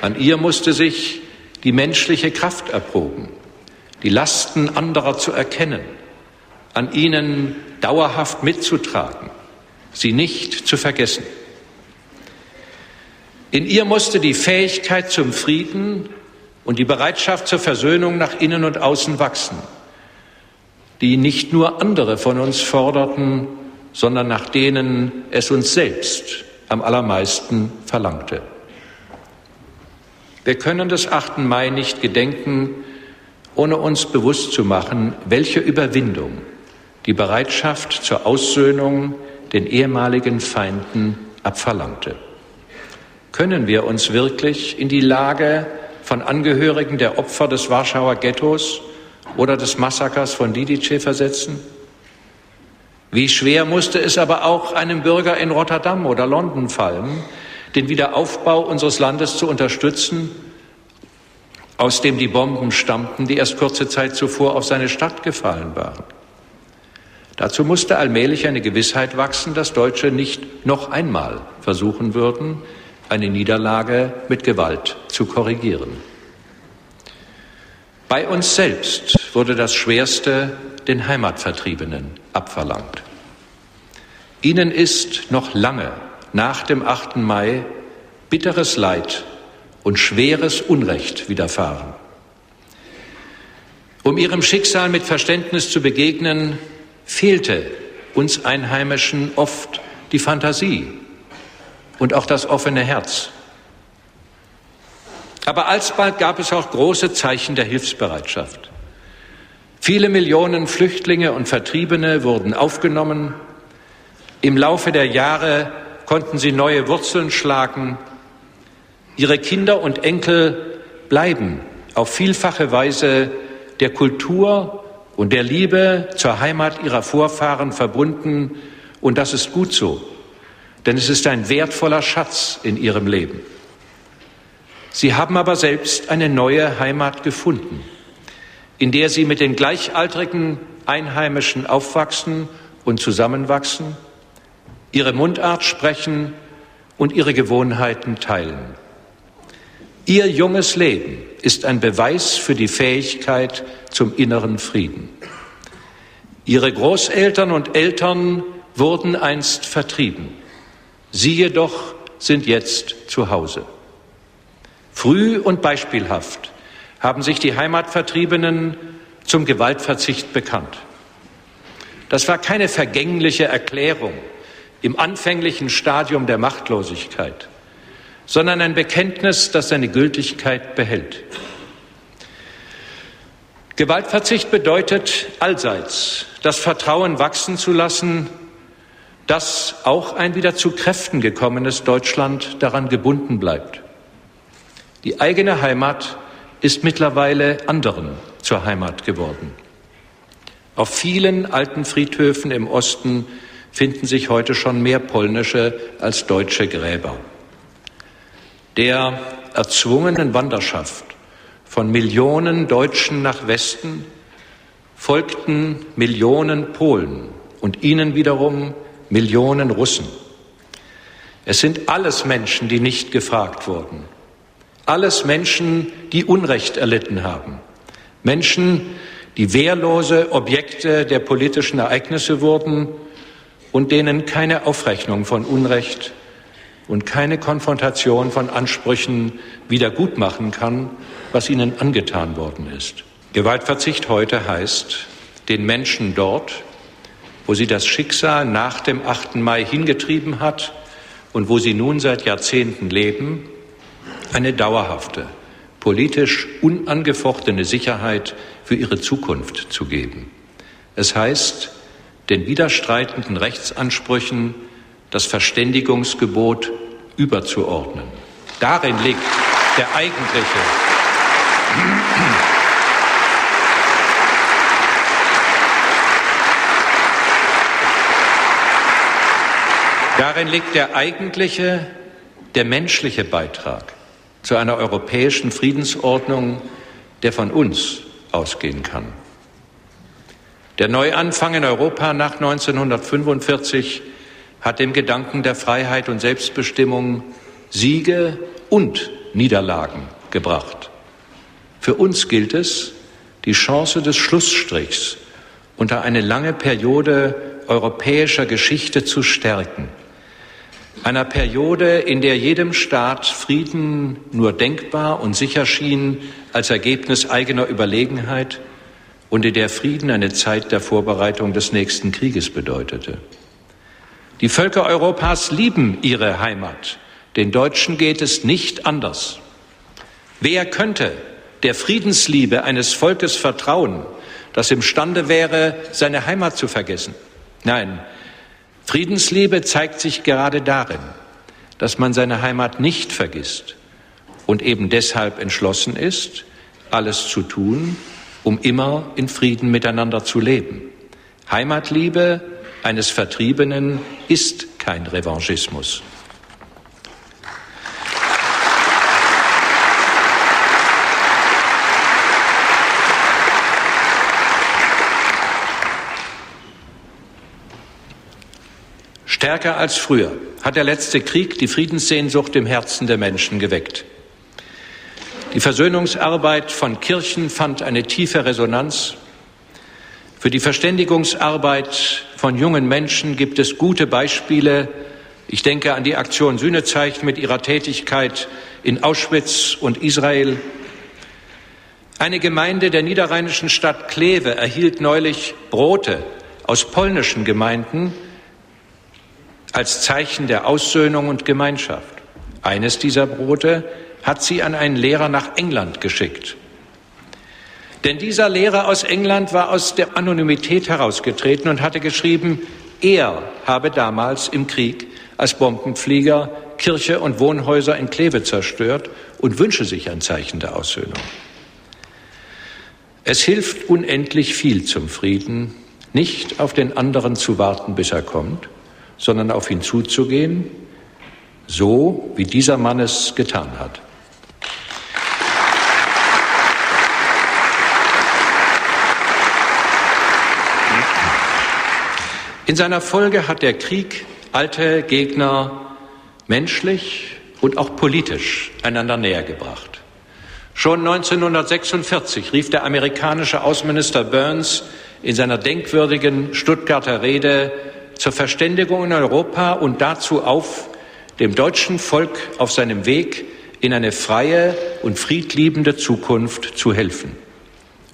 An 0.00 0.18
ihr 0.18 0.36
musste 0.36 0.72
sich 0.72 1.20
die 1.64 1.72
menschliche 1.72 2.30
Kraft 2.30 2.70
erproben, 2.70 3.28
die 4.02 4.08
Lasten 4.08 4.76
anderer 4.76 5.18
zu 5.18 5.32
erkennen, 5.32 5.82
an 6.72 6.92
ihnen 6.92 7.56
dauerhaft 7.80 8.42
mitzutragen, 8.42 9.30
sie 9.92 10.12
nicht 10.12 10.66
zu 10.66 10.76
vergessen. 10.76 11.24
In 13.50 13.66
ihr 13.66 13.84
musste 13.84 14.20
die 14.20 14.34
Fähigkeit 14.34 15.10
zum 15.10 15.32
Frieden 15.32 16.08
und 16.64 16.78
die 16.78 16.84
Bereitschaft 16.84 17.48
zur 17.48 17.58
Versöhnung 17.58 18.18
nach 18.18 18.40
innen 18.40 18.64
und 18.64 18.78
außen 18.78 19.18
wachsen 19.18 19.56
die 21.00 21.16
nicht 21.16 21.52
nur 21.52 21.80
andere 21.80 22.18
von 22.18 22.38
uns 22.38 22.60
forderten, 22.60 23.48
sondern 23.92 24.28
nach 24.28 24.48
denen 24.48 25.24
es 25.30 25.50
uns 25.50 25.72
selbst 25.74 26.44
am 26.68 26.82
allermeisten 26.82 27.72
verlangte. 27.86 28.42
Wir 30.44 30.56
können 30.56 30.88
des 30.88 31.10
8. 31.10 31.38
Mai 31.38 31.70
nicht 31.70 32.00
gedenken, 32.02 32.84
ohne 33.54 33.76
uns 33.76 34.06
bewusst 34.06 34.52
zu 34.52 34.64
machen, 34.64 35.14
welche 35.24 35.60
Überwindung 35.60 36.38
die 37.06 37.12
Bereitschaft 37.12 37.92
zur 38.04 38.26
Aussöhnung 38.26 39.14
den 39.52 39.66
ehemaligen 39.66 40.40
Feinden 40.40 41.18
abverlangte. 41.42 42.14
Können 43.32 43.66
wir 43.66 43.84
uns 43.84 44.12
wirklich 44.12 44.78
in 44.78 44.88
die 44.88 45.00
Lage 45.00 45.66
von 46.10 46.22
Angehörigen 46.22 46.98
der 46.98 47.20
Opfer 47.20 47.46
des 47.46 47.70
Warschauer 47.70 48.16
Ghettos 48.16 48.80
oder 49.36 49.56
des 49.56 49.78
Massakers 49.78 50.34
von 50.34 50.52
Lidice 50.52 50.98
versetzen? 50.98 51.60
Wie 53.12 53.28
schwer 53.28 53.64
musste 53.64 54.00
es 54.00 54.18
aber 54.18 54.44
auch 54.44 54.72
einem 54.72 55.04
Bürger 55.04 55.36
in 55.36 55.52
Rotterdam 55.52 56.06
oder 56.06 56.26
London 56.26 56.68
fallen, 56.68 57.22
den 57.76 57.88
Wiederaufbau 57.88 58.58
unseres 58.58 58.98
Landes 58.98 59.36
zu 59.36 59.48
unterstützen, 59.48 60.32
aus 61.76 62.00
dem 62.00 62.18
die 62.18 62.26
Bomben 62.26 62.72
stammten, 62.72 63.28
die 63.28 63.36
erst 63.36 63.56
kurze 63.56 63.86
Zeit 63.86 64.16
zuvor 64.16 64.56
auf 64.56 64.64
seine 64.64 64.88
Stadt 64.88 65.22
gefallen 65.22 65.76
waren. 65.76 66.02
Dazu 67.36 67.62
musste 67.62 67.98
allmählich 67.98 68.48
eine 68.48 68.60
Gewissheit 68.60 69.16
wachsen, 69.16 69.54
dass 69.54 69.74
Deutsche 69.74 70.10
nicht 70.10 70.66
noch 70.66 70.90
einmal 70.90 71.40
versuchen 71.60 72.14
würden, 72.14 72.62
eine 73.10 73.28
Niederlage 73.28 74.12
mit 74.28 74.44
Gewalt 74.44 74.96
zu 75.08 75.26
korrigieren. 75.26 75.90
Bei 78.08 78.26
uns 78.26 78.54
selbst 78.54 79.34
wurde 79.34 79.54
das 79.54 79.74
Schwerste 79.74 80.56
den 80.86 81.06
Heimatvertriebenen 81.06 82.06
abverlangt. 82.32 83.02
Ihnen 84.42 84.70
ist 84.70 85.30
noch 85.30 85.54
lange 85.54 85.92
nach 86.32 86.62
dem 86.62 86.86
8. 86.86 87.16
Mai 87.16 87.64
bitteres 88.30 88.76
Leid 88.76 89.24
und 89.82 89.98
schweres 89.98 90.60
Unrecht 90.60 91.28
widerfahren. 91.28 91.94
Um 94.02 94.18
ihrem 94.18 94.40
Schicksal 94.40 94.88
mit 94.88 95.02
Verständnis 95.02 95.70
zu 95.70 95.82
begegnen, 95.82 96.58
fehlte 97.04 97.70
uns 98.14 98.44
Einheimischen 98.44 99.32
oft 99.36 99.80
die 100.12 100.18
Fantasie 100.18 100.99
und 102.00 102.14
auch 102.14 102.26
das 102.26 102.46
offene 102.46 102.80
Herz. 102.80 103.28
Aber 105.44 105.68
alsbald 105.68 106.18
gab 106.18 106.38
es 106.38 106.52
auch 106.52 106.70
große 106.70 107.12
Zeichen 107.12 107.54
der 107.54 107.66
Hilfsbereitschaft. 107.66 108.70
Viele 109.80 110.08
Millionen 110.08 110.66
Flüchtlinge 110.66 111.32
und 111.32 111.46
Vertriebene 111.46 112.24
wurden 112.24 112.54
aufgenommen. 112.54 113.34
Im 114.40 114.56
Laufe 114.56 114.92
der 114.92 115.06
Jahre 115.06 115.72
konnten 116.06 116.38
sie 116.38 116.52
neue 116.52 116.88
Wurzeln 116.88 117.30
schlagen. 117.30 117.98
Ihre 119.16 119.38
Kinder 119.38 119.82
und 119.82 120.02
Enkel 120.02 120.80
bleiben 121.08 121.60
auf 121.94 122.08
vielfache 122.08 122.72
Weise 122.72 123.30
der 123.80 123.90
Kultur 123.90 124.84
und 125.16 125.32
der 125.34 125.42
Liebe 125.42 126.08
zur 126.16 126.40
Heimat 126.40 126.82
ihrer 126.82 127.02
Vorfahren 127.02 127.72
verbunden. 127.72 128.56
Und 129.02 129.18
das 129.18 129.34
ist 129.34 129.52
gut 129.52 129.72
so, 129.72 130.00
denn 130.86 130.96
es 130.96 131.08
ist 131.08 131.26
ein 131.26 131.48
wertvoller 131.48 132.02
Schatz 132.02 132.60
in 132.62 132.76
ihrem 132.76 133.06
Leben. 133.06 133.40
Sie 134.92 135.14
haben 135.14 135.36
aber 135.36 135.56
selbst 135.56 136.10
eine 136.10 136.28
neue 136.28 136.78
Heimat 136.80 137.22
gefunden, 137.22 137.84
in 138.78 138.90
der 138.90 139.08
sie 139.08 139.24
mit 139.24 139.40
den 139.40 139.56
gleichaltrigen 139.56 140.58
Einheimischen 140.86 141.66
aufwachsen 141.66 142.48
und 142.84 143.00
zusammenwachsen, 143.00 143.96
ihre 144.92 145.12
Mundart 145.12 145.62
sprechen 145.62 146.32
und 146.98 147.12
ihre 147.12 147.34
Gewohnheiten 147.34 148.16
teilen. 148.16 148.74
Ihr 150.06 150.28
junges 150.28 150.74
Leben 150.74 151.18
ist 151.40 151.64
ein 151.64 151.78
Beweis 151.78 152.36
für 152.36 152.54
die 152.54 152.68
Fähigkeit 152.68 153.64
zum 153.90 154.16
inneren 154.16 154.58
Frieden. 154.58 155.08
Ihre 156.44 156.72
Großeltern 156.72 157.52
und 157.52 157.76
Eltern 157.76 158.42
wurden 158.74 159.14
einst 159.14 159.66
vertrieben. 159.66 160.39
Sie 161.12 161.34
jedoch 161.34 161.94
sind 162.18 162.46
jetzt 162.46 163.10
zu 163.10 163.30
Hause. 163.30 163.64
Früh 164.92 165.38
und 165.38 165.62
beispielhaft 165.62 166.52
haben 167.00 167.22
sich 167.22 167.38
die 167.38 167.56
Heimatvertriebenen 167.56 168.76
zum 169.24 169.44
Gewaltverzicht 169.46 170.32
bekannt. 170.32 170.78
Das 172.08 172.28
war 172.28 172.38
keine 172.38 172.68
vergängliche 172.68 173.44
Erklärung 173.44 174.12
im 174.82 174.98
anfänglichen 174.98 175.70
Stadium 175.70 176.26
der 176.26 176.38
Machtlosigkeit, 176.38 177.48
sondern 178.26 178.60
ein 178.60 178.74
Bekenntnis, 178.74 179.50
das 179.50 179.68
seine 179.68 179.88
Gültigkeit 179.88 180.74
behält. 180.74 181.22
Gewaltverzicht 183.76 184.50
bedeutet 184.50 185.28
allseits, 185.38 186.26
das 186.42 186.58
Vertrauen 186.58 187.18
wachsen 187.18 187.56
zu 187.56 187.72
lassen, 187.72 188.28
dass 189.30 189.76
auch 189.84 190.14
ein 190.14 190.34
wieder 190.34 190.56
zu 190.56 190.72
Kräften 190.72 191.20
gekommenes 191.20 191.84
Deutschland 191.84 192.56
daran 192.58 192.88
gebunden 192.88 193.38
bleibt. 193.38 193.80
Die 195.04 195.20
eigene 195.20 195.62
Heimat 195.62 196.18
ist 196.62 196.82
mittlerweile 196.82 197.58
anderen 197.68 198.16
zur 198.42 198.64
Heimat 198.64 199.04
geworden. 199.04 199.52
Auf 200.74 200.88
vielen 200.88 201.46
alten 201.46 201.84
Friedhöfen 201.84 202.50
im 202.50 202.66
Osten 202.66 203.24
finden 203.70 204.04
sich 204.04 204.30
heute 204.30 204.56
schon 204.56 204.82
mehr 204.82 204.98
polnische 204.98 205.78
als 206.00 206.26
deutsche 206.26 206.66
Gräber. 206.66 207.16
Der 208.76 209.16
erzwungenen 209.54 210.34
Wanderschaft 210.34 211.04
von 211.64 211.88
Millionen 211.92 212.66
Deutschen 212.66 213.22
nach 213.22 213.46
Westen 213.46 214.04
folgten 214.96 215.86
Millionen 215.94 216.72
Polen 216.72 217.28
und 217.60 217.84
ihnen 217.84 218.16
wiederum 218.16 218.74
Millionen 219.10 219.70
Russen. 219.70 220.06
Es 221.44 221.60
sind 221.60 221.88
alles 221.88 222.24
Menschen, 222.24 222.68
die 222.68 222.80
nicht 222.80 223.10
gefragt 223.10 223.66
wurden. 223.66 224.04
Alles 224.86 225.24
Menschen, 225.24 225.92
die 226.12 226.24
Unrecht 226.24 226.76
erlitten 226.76 227.22
haben. 227.22 227.60
Menschen, 228.22 228.86
die 229.36 229.52
wehrlose 229.52 230.32
Objekte 230.32 231.06
der 231.06 231.18
politischen 231.18 231.78
Ereignisse 231.78 232.40
wurden 232.40 232.88
und 233.72 233.92
denen 233.92 234.26
keine 234.26 234.66
Aufrechnung 234.66 235.24
von 235.24 235.44
Unrecht 235.44 236.12
und 236.88 237.06
keine 237.06 237.38
Konfrontation 237.38 238.32
von 238.32 238.50
Ansprüchen 238.50 239.38
wiedergutmachen 239.68 240.50
kann, 240.50 240.90
was 241.32 241.48
ihnen 241.48 241.78
angetan 241.78 242.36
worden 242.36 242.70
ist. 242.76 243.04
Gewaltverzicht 243.32 244.08
heute 244.08 244.48
heißt, 244.48 245.06
den 245.48 245.64
Menschen 245.64 246.14
dort, 246.16 246.64
wo 247.50 247.54
sie 247.54 247.66
das 247.66 247.84
Schicksal 247.84 248.44
nach 248.44 248.78
dem 248.78 249.04
8. 249.04 249.34
Mai 249.34 249.64
hingetrieben 249.64 250.38
hat 250.38 250.72
und 251.32 251.48
wo 251.48 251.58
sie 251.58 251.74
nun 251.74 251.98
seit 251.98 252.24
Jahrzehnten 252.24 252.90
leben, 252.90 253.48
eine 254.32 254.52
dauerhafte, 254.52 255.26
politisch 255.80 256.46
unangefochtene 256.62 257.64
Sicherheit 257.64 258.36
für 258.62 258.76
ihre 258.76 259.00
Zukunft 259.00 259.72
zu 259.72 259.86
geben. 259.86 260.30
Es 260.94 261.16
heißt, 261.16 261.72
den 262.28 262.46
widerstreitenden 262.46 263.36
Rechtsansprüchen 263.36 264.54
das 265.10 265.26
Verständigungsgebot 265.26 266.70
überzuordnen. 267.16 268.04
Darin 268.60 268.96
liegt 269.02 269.18
der 269.76 269.92
eigentliche 269.96 270.60
Darin 280.20 280.48
liegt 280.48 280.74
der 280.74 280.94
eigentliche, 280.94 281.86
der 282.54 282.66
menschliche 282.66 283.24
Beitrag 283.24 283.94
zu 284.42 284.54
einer 284.56 284.76
europäischen 284.76 285.50
Friedensordnung, 285.50 286.60
der 287.22 287.32
von 287.32 287.50
uns 287.50 288.02
ausgehen 288.30 288.82
kann. 288.82 289.14
Der 290.78 290.88
Neuanfang 290.88 291.54
in 291.54 291.64
Europa 291.64 292.12
nach 292.12 292.34
1945 292.34 294.02
hat 294.60 294.78
dem 294.78 294.92
Gedanken 294.92 295.42
der 295.42 295.54
Freiheit 295.54 296.10
und 296.10 296.20
Selbstbestimmung 296.20 297.24
Siege 297.70 298.36
und 298.68 299.10
Niederlagen 299.32 300.02
gebracht. 300.30 300.90
Für 301.80 301.94
uns 301.94 302.28
gilt 302.28 302.52
es, 302.52 302.92
die 303.46 303.52
Chance 303.52 304.02
des 304.02 304.18
Schlussstrichs 304.18 305.16
unter 305.78 306.02
eine 306.02 306.20
lange 306.20 306.52
Periode 306.52 307.62
europäischer 307.68 308.44
Geschichte 308.44 309.02
zu 309.02 309.22
stärken 309.22 309.88
einer 311.02 311.24
Periode, 311.24 311.98
in 311.98 312.20
der 312.20 312.36
jedem 312.36 312.72
Staat 312.72 313.26
Frieden 313.26 314.18
nur 314.32 314.52
denkbar 314.52 315.20
und 315.20 315.34
sicher 315.34 315.66
schien 315.66 316.18
als 316.52 316.70
Ergebnis 316.70 317.30
eigener 317.30 317.66
Überlegenheit 317.66 318.60
und 319.30 319.44
in 319.44 319.54
der 319.54 319.68
Frieden 319.68 320.10
eine 320.10 320.32
Zeit 320.32 320.72
der 320.72 320.80
Vorbereitung 320.80 321.52
des 321.52 321.72
nächsten 321.72 322.12
Krieges 322.12 322.50
bedeutete. 322.50 323.18
Die 324.40 324.48
Völker 324.48 324.86
Europas 324.86 325.50
lieben 325.50 325.98
ihre 326.02 326.40
Heimat. 326.40 326.98
Den 327.36 327.52
Deutschen 327.52 327.96
geht 327.96 328.22
es 328.22 328.44
nicht 328.44 328.86
anders. 328.86 329.38
Wer 330.40 330.66
könnte 330.66 331.12
der 331.62 331.74
Friedensliebe 331.74 332.64
eines 332.64 332.92
Volkes 332.92 333.36
vertrauen, 333.36 334.04
das 334.52 334.70
imstande 334.70 335.28
wäre, 335.28 335.76
seine 335.92 336.26
Heimat 336.26 336.56
zu 336.56 336.66
vergessen? 336.66 337.14
Nein, 337.64 338.00
Friedensliebe 338.84 339.62
zeigt 339.62 340.00
sich 340.00 340.22
gerade 340.22 340.62
darin, 340.62 341.00
dass 341.78 341.98
man 341.98 342.12
seine 342.12 342.42
Heimat 342.42 342.80
nicht 342.80 343.12
vergisst 343.12 343.76
und 344.46 344.62
eben 344.62 344.90
deshalb 344.90 345.38
entschlossen 345.38 345.96
ist, 345.96 346.44
alles 346.90 347.28
zu 347.28 347.42
tun, 347.42 347.96
um 348.42 348.58
immer 348.58 349.12
in 349.16 349.28
Frieden 349.28 349.70
miteinander 349.70 350.24
zu 350.24 350.40
leben. 350.40 350.82
Heimatliebe 351.50 352.40
eines 352.82 353.10
Vertriebenen 353.10 354.00
ist 354.28 354.78
kein 354.78 355.06
Revanchismus. 355.06 356.02
Stärker 369.50 369.78
als 369.78 369.96
früher 369.96 370.30
hat 370.62 370.76
der 370.76 370.84
letzte 370.84 371.20
Krieg 371.20 371.58
die 371.58 371.66
Friedenssehnsucht 371.66 372.54
im 372.54 372.66
Herzen 372.66 373.08
der 373.08 373.18
Menschen 373.18 373.58
geweckt. 373.58 374.04
Die 375.54 375.58
Versöhnungsarbeit 375.58 376.70
von 376.70 377.00
Kirchen 377.00 377.50
fand 377.50 377.82
eine 377.82 378.04
tiefe 378.04 378.44
Resonanz. 378.44 379.16
Für 380.38 380.50
die 380.50 380.60
Verständigungsarbeit 380.60 382.26
von 382.36 382.58
jungen 382.58 382.86
Menschen 382.86 383.34
gibt 383.34 383.58
es 383.58 383.76
gute 383.76 384.06
Beispiele. 384.06 384.86
Ich 385.48 385.64
denke 385.64 385.94
an 385.94 386.04
die 386.04 386.14
Aktion 386.14 386.58
Sühnezeichen 386.58 387.26
mit 387.26 387.36
ihrer 387.36 387.60
Tätigkeit 387.60 388.46
in 388.84 389.02
Auschwitz 389.02 389.76
und 389.80 390.00
Israel. 390.00 390.60
Eine 392.20 392.38
Gemeinde 392.38 392.90
der 392.90 393.02
niederrheinischen 393.02 393.68
Stadt 393.68 394.06
Kleve 394.06 394.54
erhielt 394.54 395.00
neulich 395.00 395.54
Brote 395.72 396.22
aus 396.68 396.88
polnischen 396.92 397.44
Gemeinden 397.44 398.14
als 399.72 400.02
Zeichen 400.02 400.46
der 400.46 400.66
Aussöhnung 400.66 401.28
und 401.28 401.44
Gemeinschaft. 401.44 402.14
Eines 402.62 402.98
dieser 402.98 403.26
Brote 403.26 403.84
hat 404.22 404.42
sie 404.42 404.62
an 404.62 404.74
einen 404.74 404.96
Lehrer 404.96 405.28
nach 405.28 405.56
England 405.56 406.00
geschickt. 406.00 406.56
Denn 408.04 408.18
dieser 408.18 408.48
Lehrer 408.48 408.88
aus 408.88 409.02
England 409.02 409.52
war 409.52 409.70
aus 409.70 409.94
der 409.94 410.16
Anonymität 410.16 410.88
herausgetreten 410.88 411.68
und 411.68 411.80
hatte 411.80 412.00
geschrieben, 412.00 412.60
er 413.00 413.42
habe 413.66 413.90
damals 413.90 414.48
im 414.48 414.66
Krieg 414.66 415.06
als 415.36 415.54
Bombenflieger 415.54 416.50
Kirche 416.76 417.20
und 417.20 417.40
Wohnhäuser 417.40 417.96
in 417.96 418.08
Kleve 418.08 418.42
zerstört 418.42 419.10
und 419.38 419.58
wünsche 419.58 419.84
sich 419.84 420.10
ein 420.10 420.20
Zeichen 420.20 420.60
der 420.60 420.76
Aussöhnung. 420.76 421.12
Es 423.24 423.42
hilft 423.42 423.88
unendlich 423.88 424.54
viel 424.54 424.84
zum 424.84 425.08
Frieden, 425.08 425.74
nicht 426.12 426.58
auf 426.58 426.72
den 426.72 426.96
anderen 426.96 427.36
zu 427.36 427.58
warten, 427.58 427.94
bis 427.94 428.12
er 428.12 428.22
kommt, 428.22 428.68
sondern 429.20 429.50
auf 429.50 429.70
ihn 429.70 429.82
zuzugehen, 429.82 430.70
so 431.66 432.32
wie 432.36 432.44
dieser 432.44 432.78
Mann 432.78 432.98
es 432.98 433.34
getan 433.36 433.78
hat. 433.78 434.00
In 442.66 442.76
seiner 442.76 443.00
Folge 443.00 443.46
hat 443.46 443.62
der 443.62 443.74
Krieg 443.74 444.24
alte 444.52 445.02
Gegner 445.02 445.96
menschlich 446.46 447.36
und 447.60 447.76
auch 447.76 447.96
politisch 447.96 448.70
einander 448.82 449.18
nähergebracht. 449.18 450.00
Schon 450.72 451.00
1946 451.00 452.54
rief 452.54 452.70
der 452.70 452.84
amerikanische 452.84 453.62
Außenminister 453.64 454.24
Burns 454.24 454.84
in 455.22 455.34
seiner 455.34 455.58
denkwürdigen 455.58 456.54
Stuttgarter 456.54 457.20
Rede 457.20 457.70
zur 458.20 458.32
Verständigung 458.32 459.04
in 459.04 459.14
Europa 459.14 459.72
und 459.72 460.02
dazu 460.02 460.44
auf, 460.44 460.90
dem 461.38 461.54
deutschen 461.54 461.98
Volk 461.98 462.38
auf 462.58 462.70
seinem 462.70 463.06
Weg 463.06 463.46
in 463.80 463.94
eine 463.94 464.12
freie 464.12 464.76
und 465.02 465.18
friedliebende 465.18 465.96
Zukunft 465.96 466.76
zu 466.76 466.92
helfen. 466.92 467.34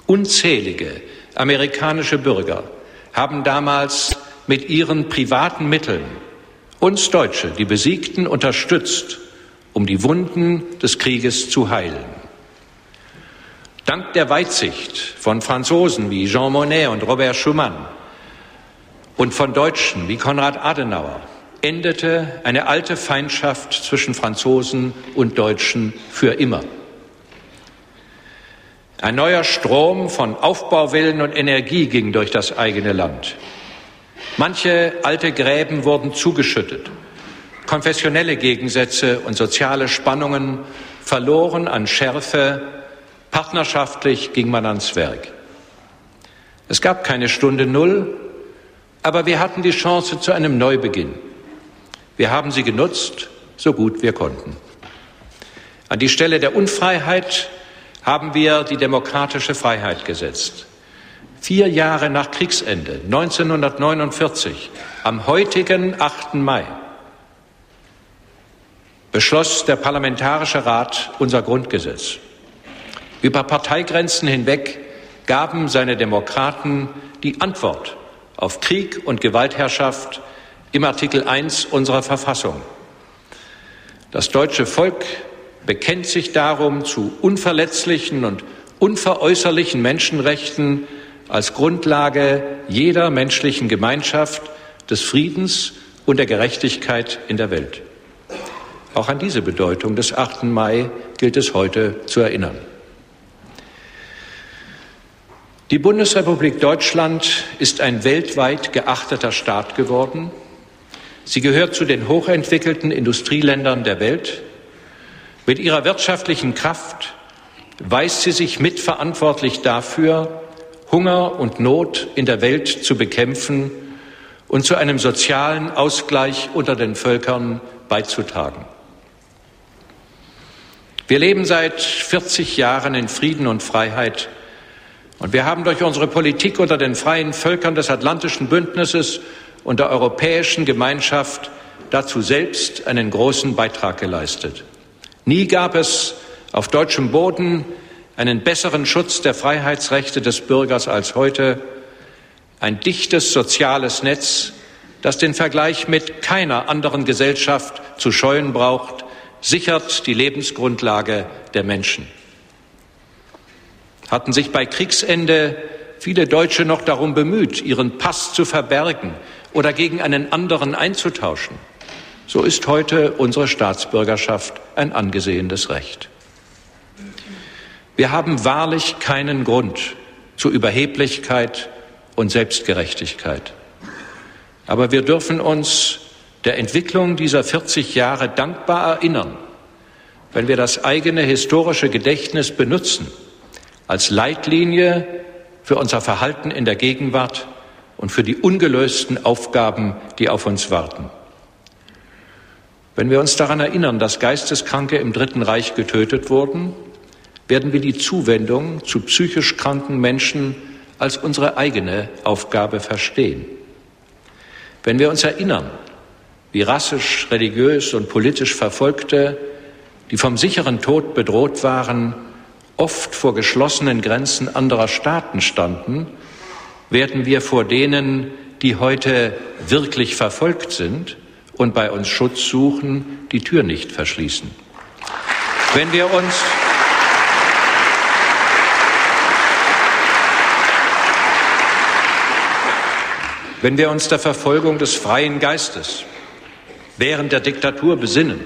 Unzählige 0.07 1.03
amerikanische 1.35 2.19
Bürger 2.19 2.63
haben 3.15 3.43
damals 3.43 4.17
mit 4.47 4.71
ihren 4.71 5.09
privaten 5.09 5.69
Mitteln 5.69 6.05
uns 6.79 7.11
Deutsche, 7.11 7.51
die 7.59 7.65
Besiegten, 7.65 8.29
unterstützt, 8.29 9.19
um 9.73 9.87
die 9.87 10.05
Wunden 10.05 10.79
des 10.81 11.01
Krieges 11.01 11.51
zu 11.51 11.69
heilen. 11.69 12.05
Dank 13.87 14.13
der 14.13 14.31
Weitsicht 14.31 14.97
von 14.97 15.43
Franzosen 15.43 16.11
wie 16.11 16.29
Jean 16.29 16.53
Monnet 16.53 16.91
und 16.91 17.03
Robert 17.03 17.35
Schumann 17.35 17.89
und 19.17 19.33
von 19.33 19.53
Deutschen 19.53 20.09
wie 20.09 20.17
Konrad 20.17 20.63
Adenauer 20.63 21.21
endete 21.63 22.41
eine 22.45 22.69
alte 22.69 22.97
Feindschaft 22.97 23.73
zwischen 23.73 24.15
Franzosen 24.15 24.93
und 25.15 25.39
Deutschen 25.39 25.93
für 26.11 26.35
immer. 26.35 26.63
Ein 29.01 29.15
neuer 29.15 29.45
Strom 29.45 30.09
von 30.09 30.37
Aufbauwillen 30.37 31.21
und 31.21 31.37
Energie 31.37 31.87
ging 31.87 32.13
durch 32.13 32.31
das 32.31 32.57
eigene 32.57 32.93
Land. 32.93 33.37
Manche 34.37 34.95
alte 35.03 35.33
Gräben 35.33 35.85
wurden 35.85 36.15
zugeschüttet. 36.15 36.91
Konfessionelle 37.67 38.37
Gegensätze 38.37 39.21
und 39.21 39.37
soziale 39.37 39.89
Spannungen 39.89 40.61
verloren 41.03 41.69
an 41.69 41.87
Schärfe. 41.87 42.63
Partnerschaftlich 43.31 44.33
ging 44.33 44.49
man 44.49 44.67
ans 44.67 44.97
Werk. 44.97 45.33
Es 46.69 46.81
gab 46.81 47.05
keine 47.05 47.29
Stunde 47.29 47.67
Null, 47.67 48.15
aber 49.07 49.25
wir 49.25 49.39
hatten 49.39 49.63
die 49.63 49.71
Chance 49.71 50.19
zu 50.19 50.33
einem 50.33 50.59
Neubeginn. 50.59 51.15
Wir 52.17 52.33
haben 52.33 52.51
sie 52.51 52.65
genutzt, 52.65 53.29
so 53.57 53.73
gut 53.73 54.03
wir 54.03 54.13
konnten. 54.13 54.57
An 55.89 56.01
die 56.01 56.09
Stelle 56.09 56.41
der 56.41 56.57
Unfreiheit 56.57 57.49
haben 58.03 58.35
wir 58.35 58.65
die 58.65 58.77
demokratische 58.77 59.55
Freiheit 59.55 60.05
gesetzt. 60.07 60.67
Vier 61.41 61.69
Jahre 61.69 62.11
nach 62.11 62.33
Kriegsende, 62.33 63.01
1949, 63.05 64.71
am 65.05 65.29
heutigen 65.29 66.01
8. 66.01 66.35
Mai, 66.35 66.65
beschloss 69.13 69.65
der 69.67 69.77
Parlamentarische 69.77 70.67
Rat 70.67 71.13
unser 71.21 71.43
Grundgesetz. 71.43 72.17
Über 73.23 73.45
Parteigrenzen 73.45 74.27
hinweg 74.27 74.81
gaben 75.27 75.69
seine 75.69 75.97
Demokraten 75.97 76.89
die 77.23 77.41
Antwort 77.41 77.97
auf 78.37 78.61
Krieg 78.61 79.03
und 79.05 79.21
Gewaltherrschaft 79.21 80.21
im 80.73 80.85
Artikel 80.85 81.25
1 81.25 81.67
unserer 81.67 82.03
Verfassung. 82.03 82.61
Das 84.11 84.31
deutsche 84.31 84.67
Volk 84.67 85.05
bekennt 85.65 86.07
sich 86.07 86.33
darum 86.33 86.85
zu 86.85 87.13
unverletzlichen 87.23 88.25
und 88.25 88.45
unveräußerlichen 88.79 89.81
Menschenrechten 89.83 90.87
als 91.29 91.55
Grundlage 91.55 92.43
jeder 92.69 93.11
menschlichen 93.11 93.69
Gemeinschaft, 93.69 94.43
des 94.89 95.03
Friedens 95.03 95.73
und 96.05 96.19
der 96.19 96.27
Gerechtigkeit 96.27 97.19
in 97.27 97.37
der 97.37 97.51
Welt. 97.51 97.83
Auch 98.95 99.09
an 99.09 99.19
diese 99.19 99.43
Bedeutung 99.43 99.97
des 99.97 100.13
8. 100.13 100.45
Mai 100.45 100.91
gilt 101.19 101.37
es 101.37 101.55
heute 101.55 102.07
zu 102.07 102.21
erinnern. 102.21 102.57
Die 105.73 105.81
Bundesrepublik 105.81 106.61
Deutschland 106.61 107.43
ist 107.59 107.81
ein 107.81 108.05
weltweit 108.05 108.73
geachteter 108.73 109.33
Staat 109.33 109.75
geworden. 109.75 110.31
Sie 111.25 111.41
gehört 111.41 111.75
zu 111.75 111.85
den 111.85 112.07
hochentwickelten 112.07 112.93
Industrieländern 112.93 113.83
der 113.83 113.99
Welt. 113.99 114.43
Mit 115.45 115.59
ihrer 115.59 115.85
wirtschaftlichen 115.85 116.55
Kraft 116.55 117.15
weist 117.81 118.23
sie 118.23 118.31
sich 118.31 118.61
mitverantwortlich 118.61 119.63
dafür, 119.63 120.41
Hunger 120.93 121.41
und 121.41 121.59
Not 121.59 122.07
in 122.15 122.27
der 122.27 122.43
Welt 122.43 122.69
zu 122.69 122.97
bekämpfen 122.97 123.73
und 124.47 124.65
zu 124.65 124.77
einem 124.77 125.01
sozialen 125.01 125.73
Ausgleich 125.73 126.51
unter 126.55 126.77
den 126.77 126.95
Völkern 126.95 127.61
beizutragen. 127.89 128.65
Wir 131.09 131.19
leben 131.19 131.45
seit 131.45 131.81
40 131.81 132.57
Jahren 132.57 132.95
in 132.95 133.09
Frieden 133.09 133.49
und 133.49 133.65
Freiheit 133.65 134.29
und 135.19 135.33
wir 135.33 135.45
haben 135.45 135.65
durch 135.65 135.83
unsere 135.83 136.07
Politik 136.07 136.59
unter 136.59 136.77
den 136.77 136.95
freien 136.95 137.33
Völkern 137.33 137.75
des 137.75 137.91
Atlantischen 137.91 138.49
Bündnisses 138.49 139.21
und 139.65 139.81
der 139.81 139.91
Europäischen 139.91 140.65
Gemeinschaft 140.65 141.51
dazu 141.91 142.21
selbst 142.21 142.87
einen 142.87 143.11
großen 143.11 143.57
Beitrag 143.57 143.99
geleistet. 143.99 144.65
Nie 145.25 145.47
gab 145.47 145.75
es 145.75 146.15
auf 146.53 146.69
deutschem 146.69 147.11
Boden 147.11 147.65
einen 148.17 148.43
besseren 148.43 148.87
Schutz 148.87 149.23
der 149.23 149.35
Freiheitsrechte 149.35 150.21
des 150.21 150.41
Bürgers 150.41 150.89
als 150.89 151.15
heute, 151.15 151.63
ein 152.61 152.81
dichtes 152.81 153.33
soziales 153.33 154.03
Netz, 154.03 154.53
das 155.03 155.19
den 155.19 155.35
Vergleich 155.35 155.89
mit 155.89 156.23
keiner 156.23 156.69
anderen 156.69 157.05
Gesellschaft 157.05 157.83
zu 157.99 158.13
scheuen 158.13 158.53
braucht, 158.53 159.05
sichert 159.41 160.07
die 160.07 160.15
Lebensgrundlage 160.15 161.27
der 161.55 161.65
Menschen. 161.65 162.07
Hatten 164.09 164.33
sich 164.33 164.53
bei 164.53 164.67
Kriegsende 164.67 165.57
viele 165.99 166.27
Deutsche 166.27 166.65
noch 166.65 166.83
darum 166.83 167.15
bemüht, 167.15 167.63
ihren 167.63 167.99
Pass 167.99 168.33
zu 168.33 168.45
verbergen 168.45 169.15
oder 169.53 169.73
gegen 169.73 170.01
einen 170.01 170.33
anderen 170.33 170.75
einzutauschen, 170.75 171.57
so 172.27 172.43
ist 172.43 172.67
heute 172.67 173.13
unsere 173.13 173.49
Staatsbürgerschaft 173.49 174.55
ein 174.75 174.93
angesehenes 174.93 175.71
Recht. 175.71 176.09
Wir 177.97 178.13
haben 178.13 178.45
wahrlich 178.45 178.99
keinen 178.99 179.45
Grund 179.45 179.95
zu 180.37 180.51
Überheblichkeit 180.51 181.71
und 182.15 182.31
Selbstgerechtigkeit. 182.31 183.55
Aber 184.67 184.91
wir 184.91 185.03
dürfen 185.03 185.41
uns 185.41 186.01
der 186.45 186.59
Entwicklung 186.59 187.17
dieser 187.17 187.43
40 187.43 187.95
Jahre 187.95 188.29
dankbar 188.29 188.97
erinnern, 188.97 189.39
wenn 190.33 190.49
wir 190.49 190.57
das 190.57 190.85
eigene 190.85 191.23
historische 191.23 191.89
Gedächtnis 191.89 192.51
benutzen 192.51 193.07
als 193.87 194.11
Leitlinie 194.11 195.07
für 195.63 195.77
unser 195.77 196.01
Verhalten 196.01 196.51
in 196.51 196.65
der 196.65 196.77
Gegenwart 196.77 197.47
und 197.97 198.11
für 198.11 198.23
die 198.23 198.37
ungelösten 198.37 199.25
Aufgaben, 199.25 199.97
die 200.19 200.29
auf 200.29 200.47
uns 200.47 200.71
warten. 200.71 201.11
Wenn 202.95 203.11
wir 203.11 203.21
uns 203.21 203.37
daran 203.37 203.61
erinnern, 203.61 203.99
dass 203.99 204.21
Geisteskranke 204.21 204.97
im 204.97 205.13
Dritten 205.13 205.43
Reich 205.43 205.75
getötet 205.75 206.31
wurden, 206.31 206.75
werden 207.49 207.73
wir 207.73 207.81
die 207.81 207.97
Zuwendung 207.97 208.85
zu 208.85 209.01
psychisch 209.01 209.57
kranken 209.57 209.99
Menschen 209.99 210.57
als 210.99 211.17
unsere 211.17 211.57
eigene 211.57 212.09
Aufgabe 212.25 212.81
verstehen. 212.81 213.45
Wenn 214.83 214.99
wir 214.99 215.11
uns 215.11 215.25
erinnern, 215.25 215.71
wie 216.53 216.63
rassisch, 216.63 217.29
religiös 217.31 217.93
und 217.93 218.09
politisch 218.09 218.55
Verfolgte, 218.55 219.37
die 220.11 220.17
vom 220.17 220.39
sicheren 220.39 220.81
Tod 220.81 221.15
bedroht 221.15 221.63
waren, 221.63 222.15
oft 222.77 223.15
vor 223.15 223.35
geschlossenen 223.35 224.03
Grenzen 224.03 224.55
anderer 224.55 224.89
Staaten 224.89 225.41
standen, 225.41 226.07
werden 226.91 227.27
wir 227.27 227.41
vor 227.41 227.65
denen, 227.65 228.31
die 228.63 228.77
heute 228.77 229.37
wirklich 229.67 230.17
verfolgt 230.17 230.73
sind 230.73 231.17
und 231.57 231.75
bei 231.75 231.91
uns 231.91 232.09
Schutz 232.09 232.47
suchen, 232.47 233.27
die 233.33 233.41
Tür 233.41 233.63
nicht 233.63 233.93
verschließen. 233.93 234.51
Wenn 235.75 235.93
wir 235.93 236.13
uns 236.13 236.45
Wenn 243.63 243.79
wir 243.79 243.91
uns 243.91 244.07
der 244.07 244.19
Verfolgung 244.21 244.79
des 244.79 244.95
freien 244.95 245.41
Geistes 245.41 246.05
während 246.99 247.33
der 247.33 247.41
Diktatur 247.41 247.97
besinnen, 247.97 248.45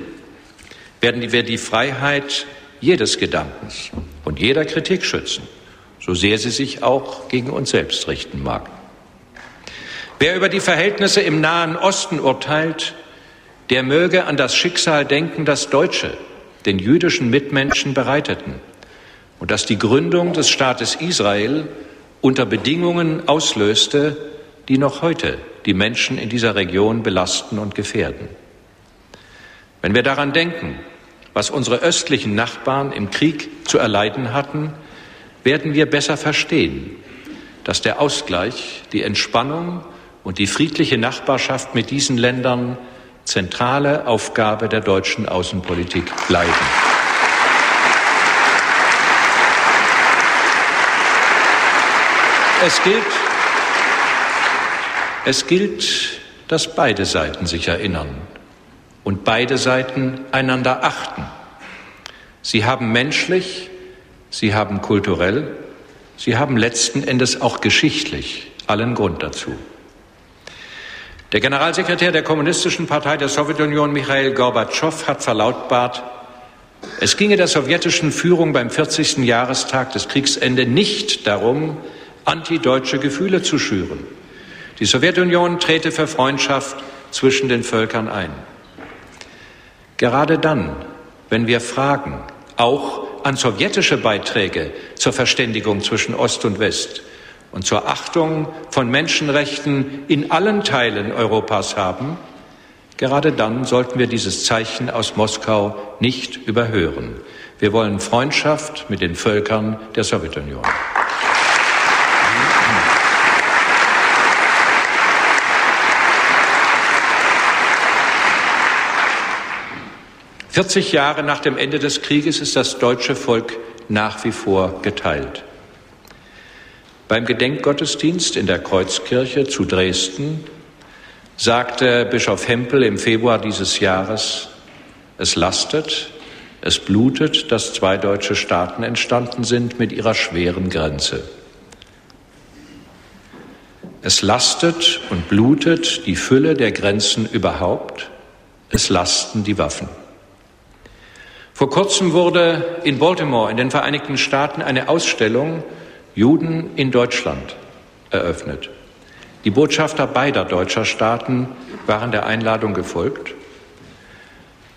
werden 1.00 1.32
wir 1.32 1.42
die 1.42 1.58
Freiheit 1.58 2.46
jedes 2.80 3.18
Gedankens 3.18 3.90
und 4.24 4.40
jeder 4.40 4.64
Kritik 4.64 5.04
schützen, 5.04 5.42
so 6.00 6.14
sehr 6.14 6.38
sie 6.38 6.50
sich 6.50 6.82
auch 6.82 7.28
gegen 7.28 7.50
uns 7.50 7.70
selbst 7.70 8.08
richten 8.08 8.42
mag. 8.42 8.68
Wer 10.18 10.36
über 10.36 10.48
die 10.48 10.60
Verhältnisse 10.60 11.20
im 11.20 11.40
Nahen 11.40 11.76
Osten 11.76 12.20
urteilt, 12.20 12.94
der 13.70 13.82
möge 13.82 14.24
an 14.24 14.36
das 14.36 14.54
Schicksal 14.54 15.04
denken, 15.04 15.44
das 15.44 15.70
Deutsche 15.70 16.16
den 16.66 16.78
jüdischen 16.78 17.30
Mitmenschen 17.30 17.94
bereiteten 17.94 18.54
und 19.38 19.50
das 19.50 19.64
die 19.64 19.78
Gründung 19.78 20.32
des 20.32 20.50
Staates 20.50 20.94
Israel 20.96 21.68
unter 22.20 22.44
Bedingungen 22.44 23.28
auslöste, 23.28 24.16
die 24.68 24.76
noch 24.76 25.02
heute 25.02 25.38
die 25.64 25.74
Menschen 25.74 26.18
in 26.18 26.28
dieser 26.28 26.54
Region 26.54 27.02
belasten 27.02 27.58
und 27.58 27.74
gefährden. 27.74 28.28
Wenn 29.80 29.94
wir 29.94 30.02
daran 30.02 30.32
denken, 30.32 30.78
was 31.34 31.50
unsere 31.50 31.76
östlichen 31.76 32.34
Nachbarn 32.34 32.92
im 32.92 33.10
Krieg 33.10 33.68
zu 33.68 33.78
erleiden 33.78 34.32
hatten, 34.32 34.72
werden 35.44 35.74
wir 35.74 35.86
besser 35.88 36.16
verstehen, 36.16 36.96
dass 37.64 37.82
der 37.82 38.00
Ausgleich, 38.00 38.82
die 38.92 39.02
Entspannung 39.02 39.84
und 40.24 40.38
die 40.38 40.46
friedliche 40.46 40.98
Nachbarschaft 40.98 41.74
mit 41.74 41.90
diesen 41.90 42.18
Ländern 42.18 42.76
zentrale 43.24 44.06
Aufgabe 44.06 44.68
der 44.68 44.80
deutschen 44.80 45.28
Außenpolitik 45.28 46.04
bleiben. 46.26 46.52
Es 52.66 52.82
gilt, 52.82 53.06
es 55.24 55.46
gilt, 55.46 56.20
dass 56.48 56.74
beide 56.74 57.06
Seiten 57.06 57.46
sich 57.46 57.68
erinnern 57.68 58.08
und 59.04 59.24
beide 59.24 59.58
Seiten 59.58 60.20
einander 60.32 60.84
achten. 60.84 61.24
Sie 62.42 62.64
haben 62.64 62.92
menschlich, 62.92 63.70
sie 64.30 64.54
haben 64.54 64.80
kulturell, 64.80 65.56
sie 66.16 66.36
haben 66.36 66.56
letzten 66.56 67.02
Endes 67.02 67.40
auch 67.40 67.60
geschichtlich 67.60 68.50
allen 68.66 68.94
Grund 68.94 69.22
dazu. 69.22 69.54
Der 71.32 71.40
Generalsekretär 71.40 72.10
der 72.10 72.22
Kommunistischen 72.22 72.86
Partei 72.86 73.16
der 73.16 73.28
Sowjetunion, 73.28 73.92
Michail 73.92 74.32
Gorbatschow, 74.32 75.06
hat 75.06 75.22
verlautbart, 75.22 76.02
es 76.98 77.16
ginge 77.16 77.36
der 77.36 77.46
sowjetischen 77.46 78.10
Führung 78.10 78.52
beim 78.52 78.70
40. 78.70 79.18
Jahrestag 79.18 79.92
des 79.92 80.08
Kriegsende 80.08 80.66
nicht 80.66 81.26
darum, 81.26 81.76
antideutsche 82.24 82.98
Gefühle 82.98 83.42
zu 83.42 83.58
schüren. 83.58 84.00
Die 84.78 84.86
Sowjetunion 84.86 85.60
trete 85.60 85.92
für 85.92 86.06
Freundschaft 86.06 86.76
zwischen 87.10 87.48
den 87.48 87.62
Völkern 87.62 88.08
ein. 88.08 88.30
Gerade 90.00 90.38
dann, 90.38 90.76
wenn 91.28 91.46
wir 91.46 91.60
fragen, 91.60 92.22
auch 92.56 93.02
an 93.22 93.36
sowjetische 93.36 93.98
Beiträge 93.98 94.72
zur 94.94 95.12
Verständigung 95.12 95.82
zwischen 95.82 96.14
Ost 96.14 96.46
und 96.46 96.58
West 96.58 97.02
und 97.52 97.66
zur 97.66 97.86
Achtung 97.86 98.48
von 98.70 98.90
Menschenrechten 98.90 100.04
in 100.08 100.30
allen 100.30 100.64
Teilen 100.64 101.12
Europas 101.12 101.76
haben, 101.76 102.16
gerade 102.96 103.32
dann 103.32 103.66
sollten 103.66 103.98
wir 103.98 104.06
dieses 104.06 104.46
Zeichen 104.46 104.88
aus 104.88 105.16
Moskau 105.16 105.76
nicht 106.00 106.48
überhören. 106.48 107.16
Wir 107.58 107.74
wollen 107.74 108.00
Freundschaft 108.00 108.88
mit 108.88 109.02
den 109.02 109.14
Völkern 109.14 109.78
der 109.96 110.04
Sowjetunion. 110.04 110.62
40 120.50 120.90
Jahre 120.90 121.22
nach 121.22 121.40
dem 121.40 121.56
Ende 121.56 121.78
des 121.78 122.02
Krieges 122.02 122.40
ist 122.40 122.56
das 122.56 122.78
deutsche 122.78 123.14
Volk 123.14 123.56
nach 123.88 124.24
wie 124.24 124.32
vor 124.32 124.82
geteilt. 124.82 125.44
Beim 127.06 127.24
Gedenkgottesdienst 127.24 128.36
in 128.36 128.46
der 128.46 128.58
Kreuzkirche 128.58 129.46
zu 129.46 129.64
Dresden 129.64 130.44
sagte 131.36 132.04
Bischof 132.04 132.48
Hempel 132.48 132.82
im 132.82 132.98
Februar 132.98 133.40
dieses 133.40 133.78
Jahres, 133.78 134.48
es 135.18 135.36
lastet, 135.36 136.10
es 136.62 136.80
blutet, 136.80 137.52
dass 137.52 137.72
zwei 137.72 137.96
deutsche 137.96 138.34
Staaten 138.34 138.82
entstanden 138.82 139.44
sind 139.44 139.78
mit 139.78 139.92
ihrer 139.92 140.14
schweren 140.14 140.68
Grenze. 140.68 141.22
Es 144.02 144.22
lastet 144.22 145.00
und 145.10 145.28
blutet 145.28 146.06
die 146.06 146.16
Fülle 146.16 146.54
der 146.54 146.72
Grenzen 146.72 147.28
überhaupt, 147.30 148.10
es 148.70 148.88
lasten 148.88 149.44
die 149.44 149.58
Waffen. 149.58 149.88
Vor 151.60 151.68
kurzem 151.68 152.14
wurde 152.14 152.78
in 152.84 152.98
Baltimore 152.98 153.50
in 153.50 153.58
den 153.58 153.70
Vereinigten 153.70 154.16
Staaten 154.16 154.62
eine 154.62 154.88
Ausstellung 154.88 155.62
Juden 156.14 156.70
in 156.76 156.90
Deutschland 156.90 157.54
eröffnet. 158.08 158.70
Die 159.44 159.50
Botschafter 159.50 160.06
beider 160.06 160.46
deutscher 160.46 160.86
Staaten 160.86 161.48
waren 161.84 162.12
der 162.12 162.24
Einladung 162.24 162.72
gefolgt. 162.72 163.34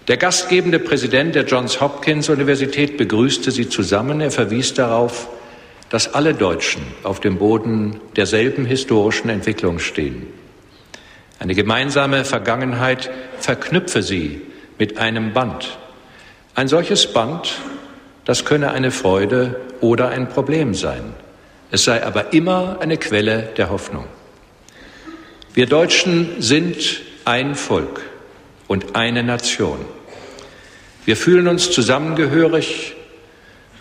Der 0.09 0.17
gastgebende 0.17 0.77
Präsident 0.77 1.35
der 1.35 1.45
Johns 1.45 1.79
Hopkins 1.79 2.27
Universität 2.27 2.97
begrüßte 2.97 3.51
sie 3.51 3.69
zusammen. 3.69 4.19
Er 4.19 4.31
verwies 4.31 4.73
darauf, 4.73 5.29
dass 5.87 6.13
alle 6.13 6.33
Deutschen 6.33 6.81
auf 7.03 7.21
dem 7.21 7.37
Boden 7.37 8.01
derselben 8.17 8.65
historischen 8.65 9.29
Entwicklung 9.29 9.79
stehen. 9.79 10.27
Eine 11.39 11.55
gemeinsame 11.55 12.25
Vergangenheit 12.25 13.09
verknüpfe 13.39 14.01
sie 14.01 14.41
mit 14.77 14.97
einem 14.97 15.31
Band, 15.31 15.77
ein 16.55 16.67
solches 16.67 17.07
Band, 17.07 17.55
das 18.25 18.45
könne 18.45 18.71
eine 18.71 18.91
Freude 18.91 19.59
oder 19.81 20.09
ein 20.09 20.29
Problem 20.29 20.73
sein. 20.73 21.13
Es 21.71 21.83
sei 21.83 22.05
aber 22.05 22.33
immer 22.33 22.77
eine 22.79 22.97
Quelle 22.97 23.49
der 23.57 23.69
Hoffnung. 23.69 24.05
Wir 25.53 25.65
Deutschen 25.65 26.41
sind 26.41 27.01
ein 27.25 27.55
Volk 27.55 28.01
und 28.67 28.95
eine 28.95 29.23
Nation. 29.23 29.79
Wir 31.05 31.17
fühlen 31.17 31.47
uns 31.47 31.71
zusammengehörig, 31.71 32.95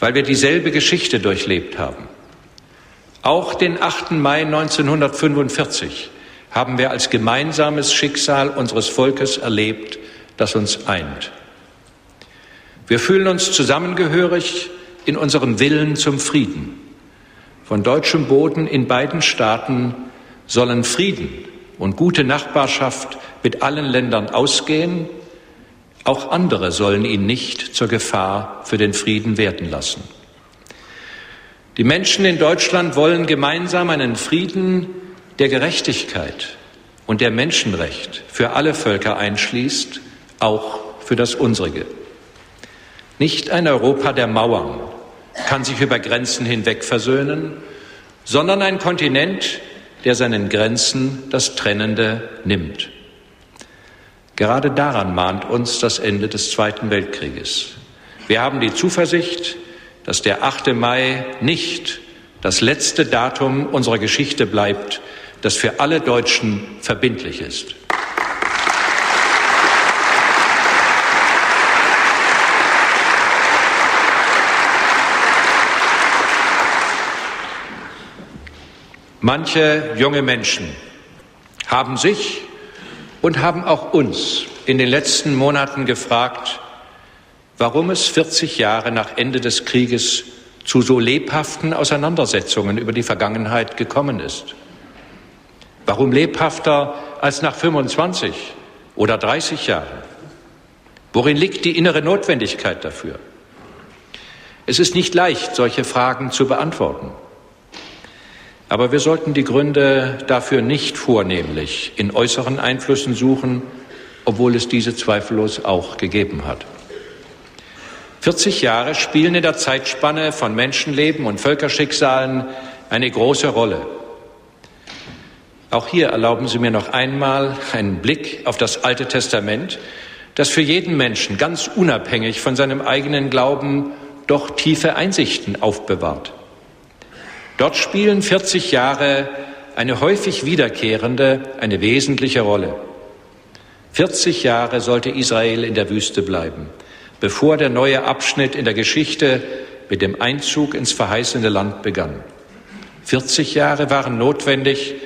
weil 0.01 0.15
wir 0.15 0.23
dieselbe 0.23 0.71
Geschichte 0.71 1.21
durchlebt 1.21 1.79
haben. 1.79 2.09
Auch 3.23 3.55
den 3.55 3.81
8. 3.81 4.13
Mai 4.13 4.43
1945 4.43 6.11
haben 6.51 6.79
wir 6.79 6.91
als 6.91 7.09
gemeinsames 7.09 7.93
Schicksal 7.93 8.49
unseres 8.49 8.89
Volkes 8.89 9.39
erlebt, 9.39 9.99
das 10.37 10.55
uns 10.57 10.87
eint. 10.87 11.31
Wir 12.93 12.99
fühlen 12.99 13.27
uns 13.27 13.53
zusammengehörig 13.53 14.69
in 15.07 15.17
unserem 15.17 15.59
Willen 15.59 15.97
zum 15.97 16.19
Frieden. 16.19 16.79
Von 17.65 17.83
deutschem 17.83 18.27
Boden 18.27 18.67
in 18.67 18.87
beiden 18.87 19.23
Staaten 19.23 19.95
sollen 20.47 20.85
Frieden 20.85 21.31
und 21.79 21.97
gute 21.97 22.23
Nachbarschaft 22.23 23.17
mit 23.43 23.63
allen 23.63 23.87
Ländern 23.87 24.29
ausgehen. 24.29 25.09
Auch 26.05 26.33
andere 26.33 26.71
sollen 26.71 27.07
ihn 27.07 27.25
nicht 27.25 27.75
zur 27.75 27.89
Gefahr 27.89 28.61
für 28.65 28.77
den 28.77 28.93
Frieden 28.93 29.39
werden 29.39 29.71
lassen. 29.71 30.03
Die 31.79 31.85
Menschen 31.85 32.27
in 32.27 32.39
Deutschland 32.39 32.95
wollen 32.95 33.25
gemeinsam 33.25 33.89
einen 33.89 34.17
Frieden 34.17 34.89
der 35.39 35.49
Gerechtigkeit 35.49 36.59
und 37.07 37.23
der 37.23 37.31
Menschenrecht 37.31 38.23
für 38.29 38.51
alle 38.51 38.75
Völker 38.75 39.17
einschließt, 39.17 40.03
auch 40.41 40.81
für 41.01 41.17
das 41.17 41.35
unsrige. 41.35 41.87
Nicht 43.23 43.51
ein 43.51 43.69
Europa 43.69 44.13
der 44.13 44.27
Mauern 44.27 44.81
kann 45.47 45.63
sich 45.63 45.81
über 45.81 46.01
Grenzen 46.01 46.45
hinweg 46.45 46.83
versöhnen, 46.83 47.53
sondern 48.25 48.63
ein 48.63 48.81
Kontinent, 48.81 49.61
der 50.05 50.17
seinen 50.17 50.49
Grenzen 50.49 51.31
das 51.31 51.55
Trennende 51.55 52.29
nimmt. 52.45 52.89
Gerade 54.35 54.73
daran 54.73 55.15
mahnt 55.15 55.45
uns 55.45 55.79
das 55.79 56.01
Ende 56.01 56.27
des 56.27 56.51
Zweiten 56.51 56.91
Weltkrieges. 56.91 57.75
Wir 58.27 58.41
haben 58.41 58.59
die 58.59 58.75
Zuversicht, 58.75 59.55
dass 60.03 60.23
der 60.23 60.43
8. 60.43 60.75
Mai 60.75 61.25
nicht 61.41 62.01
das 62.41 62.61
letzte 62.61 63.07
Datum 63.07 63.67
unserer 63.67 64.01
Geschichte 64.01 64.47
bleibt, 64.47 65.01
das 65.43 65.55
für 65.55 65.79
alle 65.79 66.01
Deutschen 66.01 66.65
verbindlich 66.81 67.41
ist. 67.41 67.77
Manche 79.25 79.95
junge 79.97 80.21
Menschen 80.21 80.69
haben 81.69 81.97
sich 81.97 82.41
und 83.21 83.39
haben 83.39 83.63
auch 83.63 83.93
uns 83.93 84.47
in 84.67 84.79
den 84.79 84.89
letzten 84.89 85.37
Monaten 85.37 85.87
gefragt, 85.87 86.59
warum 87.57 87.91
es 87.91 88.09
40 88.09 88.59
Jahre 88.59 88.91
nach 88.91 89.17
Ende 89.17 89.41
des 89.41 89.65
Krieges 89.65 90.25
zu 90.65 90.83
so 90.83 90.99
lebhaften 90.99 91.73
Auseinandersetzungen 91.73 92.79
über 92.79 92.91
die 92.91 93.05
Vergangenheit 93.05 93.77
gekommen 93.77 94.19
ist. 94.19 94.57
Warum 95.87 96.11
lebhafter 96.11 96.95
als 97.21 97.43
nach 97.43 97.55
25 97.55 98.35
oder 98.97 99.19
30 99.19 99.69
Jahren? 99.69 100.03
Worin 101.13 101.37
liegt 101.37 101.65
die 101.65 101.79
innere 101.79 102.03
Notwendigkeit 102.03 102.85
dafür? 102.85 103.21
Es 104.67 104.81
ist 104.81 104.97
nicht 104.97 105.15
leicht, 105.15 105.55
solche 105.55 105.85
Fragen 105.85 106.33
zu 106.33 106.49
beantworten. 106.49 107.13
Aber 108.73 108.91
wir 108.91 109.01
sollten 109.01 109.35
die 109.35 109.45
Gründe 109.45 110.17
dafür 110.29 110.63
nicht 110.63 110.97
vornehmlich 110.97 111.93
in 111.97 112.11
äußeren 112.11 112.59
Einflüssen 112.59 113.13
suchen, 113.15 113.61
obwohl 114.25 114.57
es 114.57 114.67
diese 114.67 114.97
zweifellos 114.97 115.63
auch 115.67 115.99
gegeben 115.99 116.47
hat. 116.47 116.65
40 118.23 118.63
Jahre 118.63 118.95
spielen 118.95 119.35
in 119.35 119.43
der 119.43 119.59
Zeitspanne 119.59 120.33
von 120.33 120.55
Menschenleben 120.55 121.27
und 121.27 121.39
Völkerschicksalen 121.39 122.47
eine 122.89 123.11
große 123.11 123.49
Rolle. 123.49 123.87
Auch 125.71 125.89
hier 125.89 126.09
erlauben 126.09 126.49
Sie 126.49 126.59
mir 126.59 126.71
noch 126.71 126.95
einmal 126.95 127.59
einen 127.75 127.97
Blick 127.97 128.41
auf 128.47 128.57
das 128.57 128.85
Alte 128.85 129.07
Testament, 129.07 129.81
das 130.35 130.49
für 130.49 130.63
jeden 130.63 130.97
Menschen 130.97 131.37
ganz 131.37 131.69
unabhängig 131.69 132.41
von 132.41 132.57
seinem 132.57 132.81
eigenen 132.81 133.29
Glauben 133.29 133.91
doch 134.29 134.49
tiefe 134.57 134.97
Einsichten 134.97 135.61
aufbewahrt. 135.61 136.33
Dort 137.63 137.77
spielen 137.77 138.23
40 138.23 138.73
Jahre 138.73 139.29
eine 139.77 140.01
häufig 140.01 140.45
wiederkehrende, 140.45 141.45
eine 141.61 141.81
wesentliche 141.81 142.41
Rolle. 142.41 142.75
40 143.93 144.43
Jahre 144.43 144.81
sollte 144.81 145.11
Israel 145.11 145.63
in 145.63 145.75
der 145.75 145.89
Wüste 145.89 146.23
bleiben 146.23 146.67
bevor 147.23 147.57
der 147.57 147.69
neue 147.69 148.03
Abschnitt 148.03 148.57
in 148.57 148.65
der 148.65 148.75
Geschichte 148.75 149.41
mit 149.89 150.03
dem 150.03 150.21
Einzug 150.21 150.75
ins 150.75 150.91
verheißene 150.91 151.51
Land 151.51 151.83
begann. 151.83 152.25
40 153.05 153.55
Jahre 153.55 153.91
waren 153.91 154.19
notwendig 154.19 154.97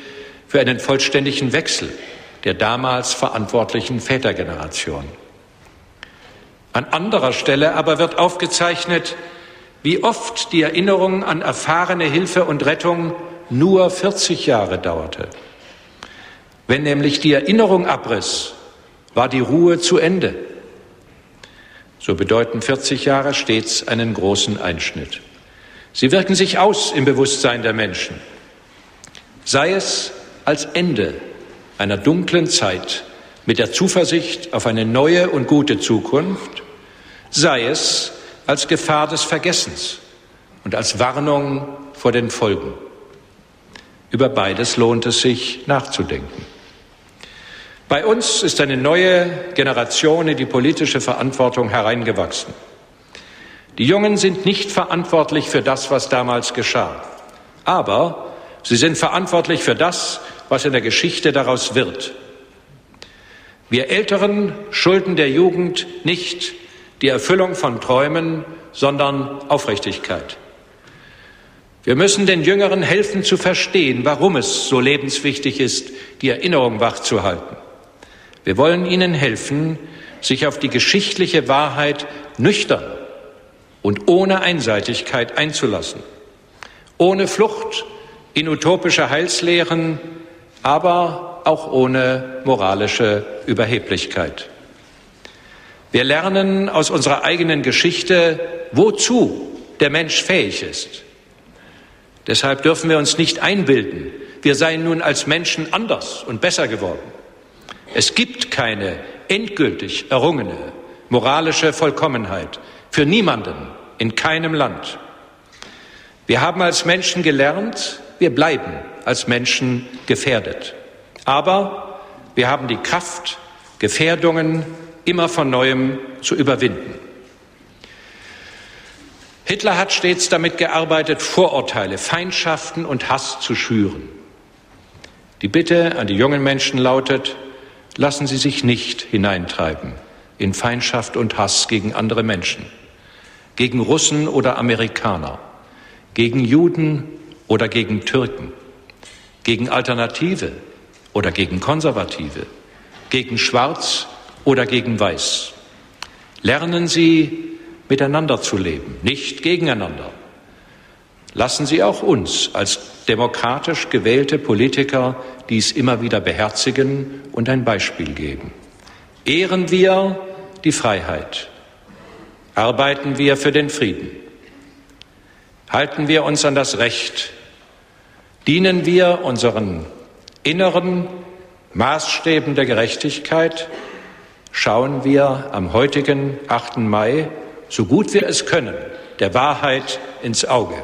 für 0.48 0.58
einen 0.58 0.80
vollständigen 0.80 1.52
Wechsel 1.52 1.90
der 2.44 2.54
damals 2.54 3.12
verantwortlichen 3.12 4.00
Vätergeneration. 4.00 5.04
An 6.72 6.86
anderer 6.86 7.34
Stelle 7.34 7.74
aber 7.74 7.98
wird 7.98 8.18
aufgezeichnet, 8.18 9.14
wie 9.86 10.02
oft 10.02 10.52
die 10.52 10.62
Erinnerung 10.62 11.22
an 11.22 11.42
erfahrene 11.42 12.06
Hilfe 12.06 12.44
und 12.44 12.66
Rettung 12.66 13.14
nur 13.50 13.88
40 13.88 14.44
Jahre 14.44 14.78
dauerte. 14.78 15.28
Wenn 16.66 16.82
nämlich 16.82 17.20
die 17.20 17.32
Erinnerung 17.32 17.86
abriss, 17.86 18.54
war 19.14 19.28
die 19.28 19.38
Ruhe 19.38 19.78
zu 19.78 19.98
Ende 19.98 20.34
so 22.00 22.16
bedeuten 22.16 22.62
40 22.62 23.04
Jahre 23.04 23.32
stets 23.32 23.86
einen 23.86 24.12
großen 24.12 24.60
Einschnitt. 24.60 25.20
Sie 25.92 26.10
wirken 26.10 26.34
sich 26.34 26.58
aus 26.58 26.90
im 26.90 27.04
Bewusstsein 27.04 27.62
der 27.62 27.72
Menschen, 27.72 28.16
sei 29.44 29.72
es 29.72 30.10
als 30.44 30.64
Ende 30.64 31.14
einer 31.78 31.96
dunklen 31.96 32.48
Zeit 32.48 33.04
mit 33.44 33.60
der 33.60 33.70
Zuversicht 33.70 34.52
auf 34.52 34.66
eine 34.66 34.84
neue 34.84 35.30
und 35.30 35.46
gute 35.46 35.78
Zukunft, 35.78 36.64
sei 37.30 37.66
es 37.66 38.10
als 38.46 38.68
Gefahr 38.68 39.08
des 39.08 39.22
Vergessens 39.22 39.98
und 40.64 40.74
als 40.74 40.98
Warnung 40.98 41.66
vor 41.92 42.12
den 42.12 42.30
Folgen. 42.30 42.74
Über 44.10 44.28
beides 44.28 44.76
lohnt 44.76 45.06
es 45.06 45.20
sich 45.20 45.66
nachzudenken. 45.66 46.46
Bei 47.88 48.04
uns 48.04 48.42
ist 48.42 48.60
eine 48.60 48.76
neue 48.76 49.30
Generation 49.54 50.28
in 50.28 50.36
die 50.36 50.46
politische 50.46 51.00
Verantwortung 51.00 51.68
hereingewachsen. 51.68 52.52
Die 53.78 53.84
Jungen 53.84 54.16
sind 54.16 54.44
nicht 54.44 54.72
verantwortlich 54.72 55.48
für 55.48 55.62
das, 55.62 55.90
was 55.90 56.08
damals 56.08 56.54
geschah, 56.54 57.02
aber 57.64 58.32
sie 58.62 58.76
sind 58.76 58.96
verantwortlich 58.96 59.62
für 59.62 59.74
das, 59.74 60.20
was 60.48 60.64
in 60.64 60.72
der 60.72 60.80
Geschichte 60.80 61.32
daraus 61.32 61.74
wird. 61.74 62.12
Wir 63.68 63.90
Älteren 63.90 64.54
schulden 64.70 65.16
der 65.16 65.30
Jugend 65.30 65.86
nicht 66.04 66.54
die 67.02 67.08
Erfüllung 67.08 67.54
von 67.54 67.80
Träumen, 67.80 68.44
sondern 68.72 69.48
Aufrichtigkeit. 69.48 70.36
Wir 71.84 71.94
müssen 71.94 72.26
den 72.26 72.42
Jüngeren 72.42 72.82
helfen 72.82 73.22
zu 73.22 73.36
verstehen, 73.36 74.04
warum 74.04 74.36
es 74.36 74.68
so 74.68 74.80
lebenswichtig 74.80 75.60
ist, 75.60 75.90
die 76.20 76.30
Erinnerung 76.30 76.80
wachzuhalten. 76.80 77.56
Wir 78.44 78.56
wollen 78.56 78.86
Ihnen 78.86 79.14
helfen, 79.14 79.78
sich 80.20 80.46
auf 80.46 80.58
die 80.58 80.68
geschichtliche 80.68 81.46
Wahrheit 81.48 82.06
nüchtern 82.38 82.84
und 83.82 84.08
ohne 84.08 84.40
Einseitigkeit 84.40 85.38
einzulassen, 85.38 86.00
ohne 86.98 87.28
Flucht 87.28 87.84
in 88.34 88.48
utopische 88.48 89.08
Heilslehren, 89.08 90.00
aber 90.62 91.42
auch 91.44 91.70
ohne 91.70 92.42
moralische 92.44 93.24
Überheblichkeit. 93.46 94.50
Wir 95.92 96.04
lernen 96.04 96.68
aus 96.68 96.90
unserer 96.90 97.24
eigenen 97.24 97.62
Geschichte, 97.62 98.40
wozu 98.72 99.58
der 99.80 99.90
Mensch 99.90 100.22
fähig 100.22 100.62
ist. 100.62 101.02
Deshalb 102.26 102.62
dürfen 102.62 102.90
wir 102.90 102.98
uns 102.98 103.18
nicht 103.18 103.40
einbilden, 103.40 104.10
wir 104.42 104.54
seien 104.54 104.84
nun 104.84 105.02
als 105.02 105.26
Menschen 105.26 105.72
anders 105.72 106.22
und 106.24 106.40
besser 106.40 106.68
geworden. 106.68 107.12
Es 107.94 108.14
gibt 108.14 108.50
keine 108.50 108.98
endgültig 109.28 110.10
errungene 110.10 110.56
moralische 111.08 111.72
Vollkommenheit 111.72 112.58
für 112.90 113.06
niemanden 113.06 113.54
in 113.98 114.14
keinem 114.14 114.54
Land. 114.54 114.98
Wir 116.26 116.40
haben 116.40 116.62
als 116.62 116.84
Menschen 116.84 117.22
gelernt, 117.22 118.00
wir 118.18 118.34
bleiben 118.34 118.72
als 119.04 119.28
Menschen 119.28 119.86
gefährdet. 120.06 120.74
Aber 121.24 122.00
wir 122.34 122.48
haben 122.48 122.68
die 122.68 122.76
Kraft, 122.76 123.38
Gefährdungen 123.78 124.64
immer 125.06 125.28
von 125.28 125.48
neuem 125.48 125.98
zu 126.20 126.34
überwinden. 126.34 126.94
Hitler 129.44 129.78
hat 129.78 129.92
stets 129.92 130.28
damit 130.28 130.58
gearbeitet, 130.58 131.22
Vorurteile, 131.22 131.98
Feindschaften 131.98 132.84
und 132.84 133.08
Hass 133.08 133.40
zu 133.40 133.54
schüren. 133.54 134.08
Die 135.40 135.48
Bitte 135.48 135.96
an 135.98 136.06
die 136.06 136.16
jungen 136.16 136.42
Menschen 136.42 136.78
lautet, 136.78 137.36
Lassen 137.98 138.26
Sie 138.26 138.36
sich 138.36 138.62
nicht 138.62 139.00
hineintreiben 139.00 139.94
in 140.36 140.52
Feindschaft 140.52 141.16
und 141.16 141.38
Hass 141.38 141.66
gegen 141.66 141.94
andere 141.94 142.22
Menschen, 142.22 142.66
gegen 143.56 143.80
Russen 143.80 144.28
oder 144.28 144.58
Amerikaner, 144.58 145.38
gegen 146.12 146.40
Juden 146.40 147.04
oder 147.48 147.68
gegen 147.68 148.04
Türken, 148.04 148.52
gegen 149.44 149.70
Alternative 149.70 150.52
oder 151.14 151.30
gegen 151.30 151.58
Konservative, 151.58 152.46
gegen 153.08 153.38
Schwarz 153.38 154.06
oder 154.46 154.64
gegen 154.64 154.98
Weiß. 154.98 155.52
Lernen 156.40 156.86
Sie 156.86 157.58
miteinander 157.88 158.40
zu 158.40 158.56
leben, 158.56 158.96
nicht 159.02 159.42
gegeneinander. 159.42 160.10
Lassen 161.34 161.66
Sie 161.66 161.82
auch 161.82 162.02
uns 162.02 162.50
als 162.54 163.04
demokratisch 163.08 163.90
gewählte 163.90 164.38
Politiker 164.38 165.16
dies 165.48 165.72
immer 165.72 166.00
wieder 166.00 166.20
beherzigen 166.20 167.22
und 167.32 167.48
ein 167.48 167.64
Beispiel 167.64 168.14
geben. 168.14 168.52
Ehren 169.24 169.70
wir 169.70 170.18
die 170.64 170.72
Freiheit, 170.72 171.48
arbeiten 172.54 173.18
wir 173.18 173.36
für 173.36 173.52
den 173.52 173.68
Frieden, 173.68 174.10
halten 175.68 176.06
wir 176.06 176.22
uns 176.22 176.44
an 176.44 176.54
das 176.54 176.78
Recht, 176.78 177.32
dienen 178.46 178.86
wir 178.86 179.20
unseren 179.24 179.84
inneren 180.44 181.08
Maßstäben 181.74 182.54
der 182.54 182.64
Gerechtigkeit, 182.64 183.68
schauen 184.56 185.04
wir 185.04 185.50
am 185.52 185.74
heutigen 185.74 186.38
8. 186.48 186.78
Mai, 186.78 187.28
so 187.68 187.84
gut 187.84 188.14
wir 188.14 188.26
es 188.26 188.46
können, 188.46 188.74
der 189.20 189.34
Wahrheit 189.34 190.00
ins 190.22 190.46
Auge. 190.46 190.76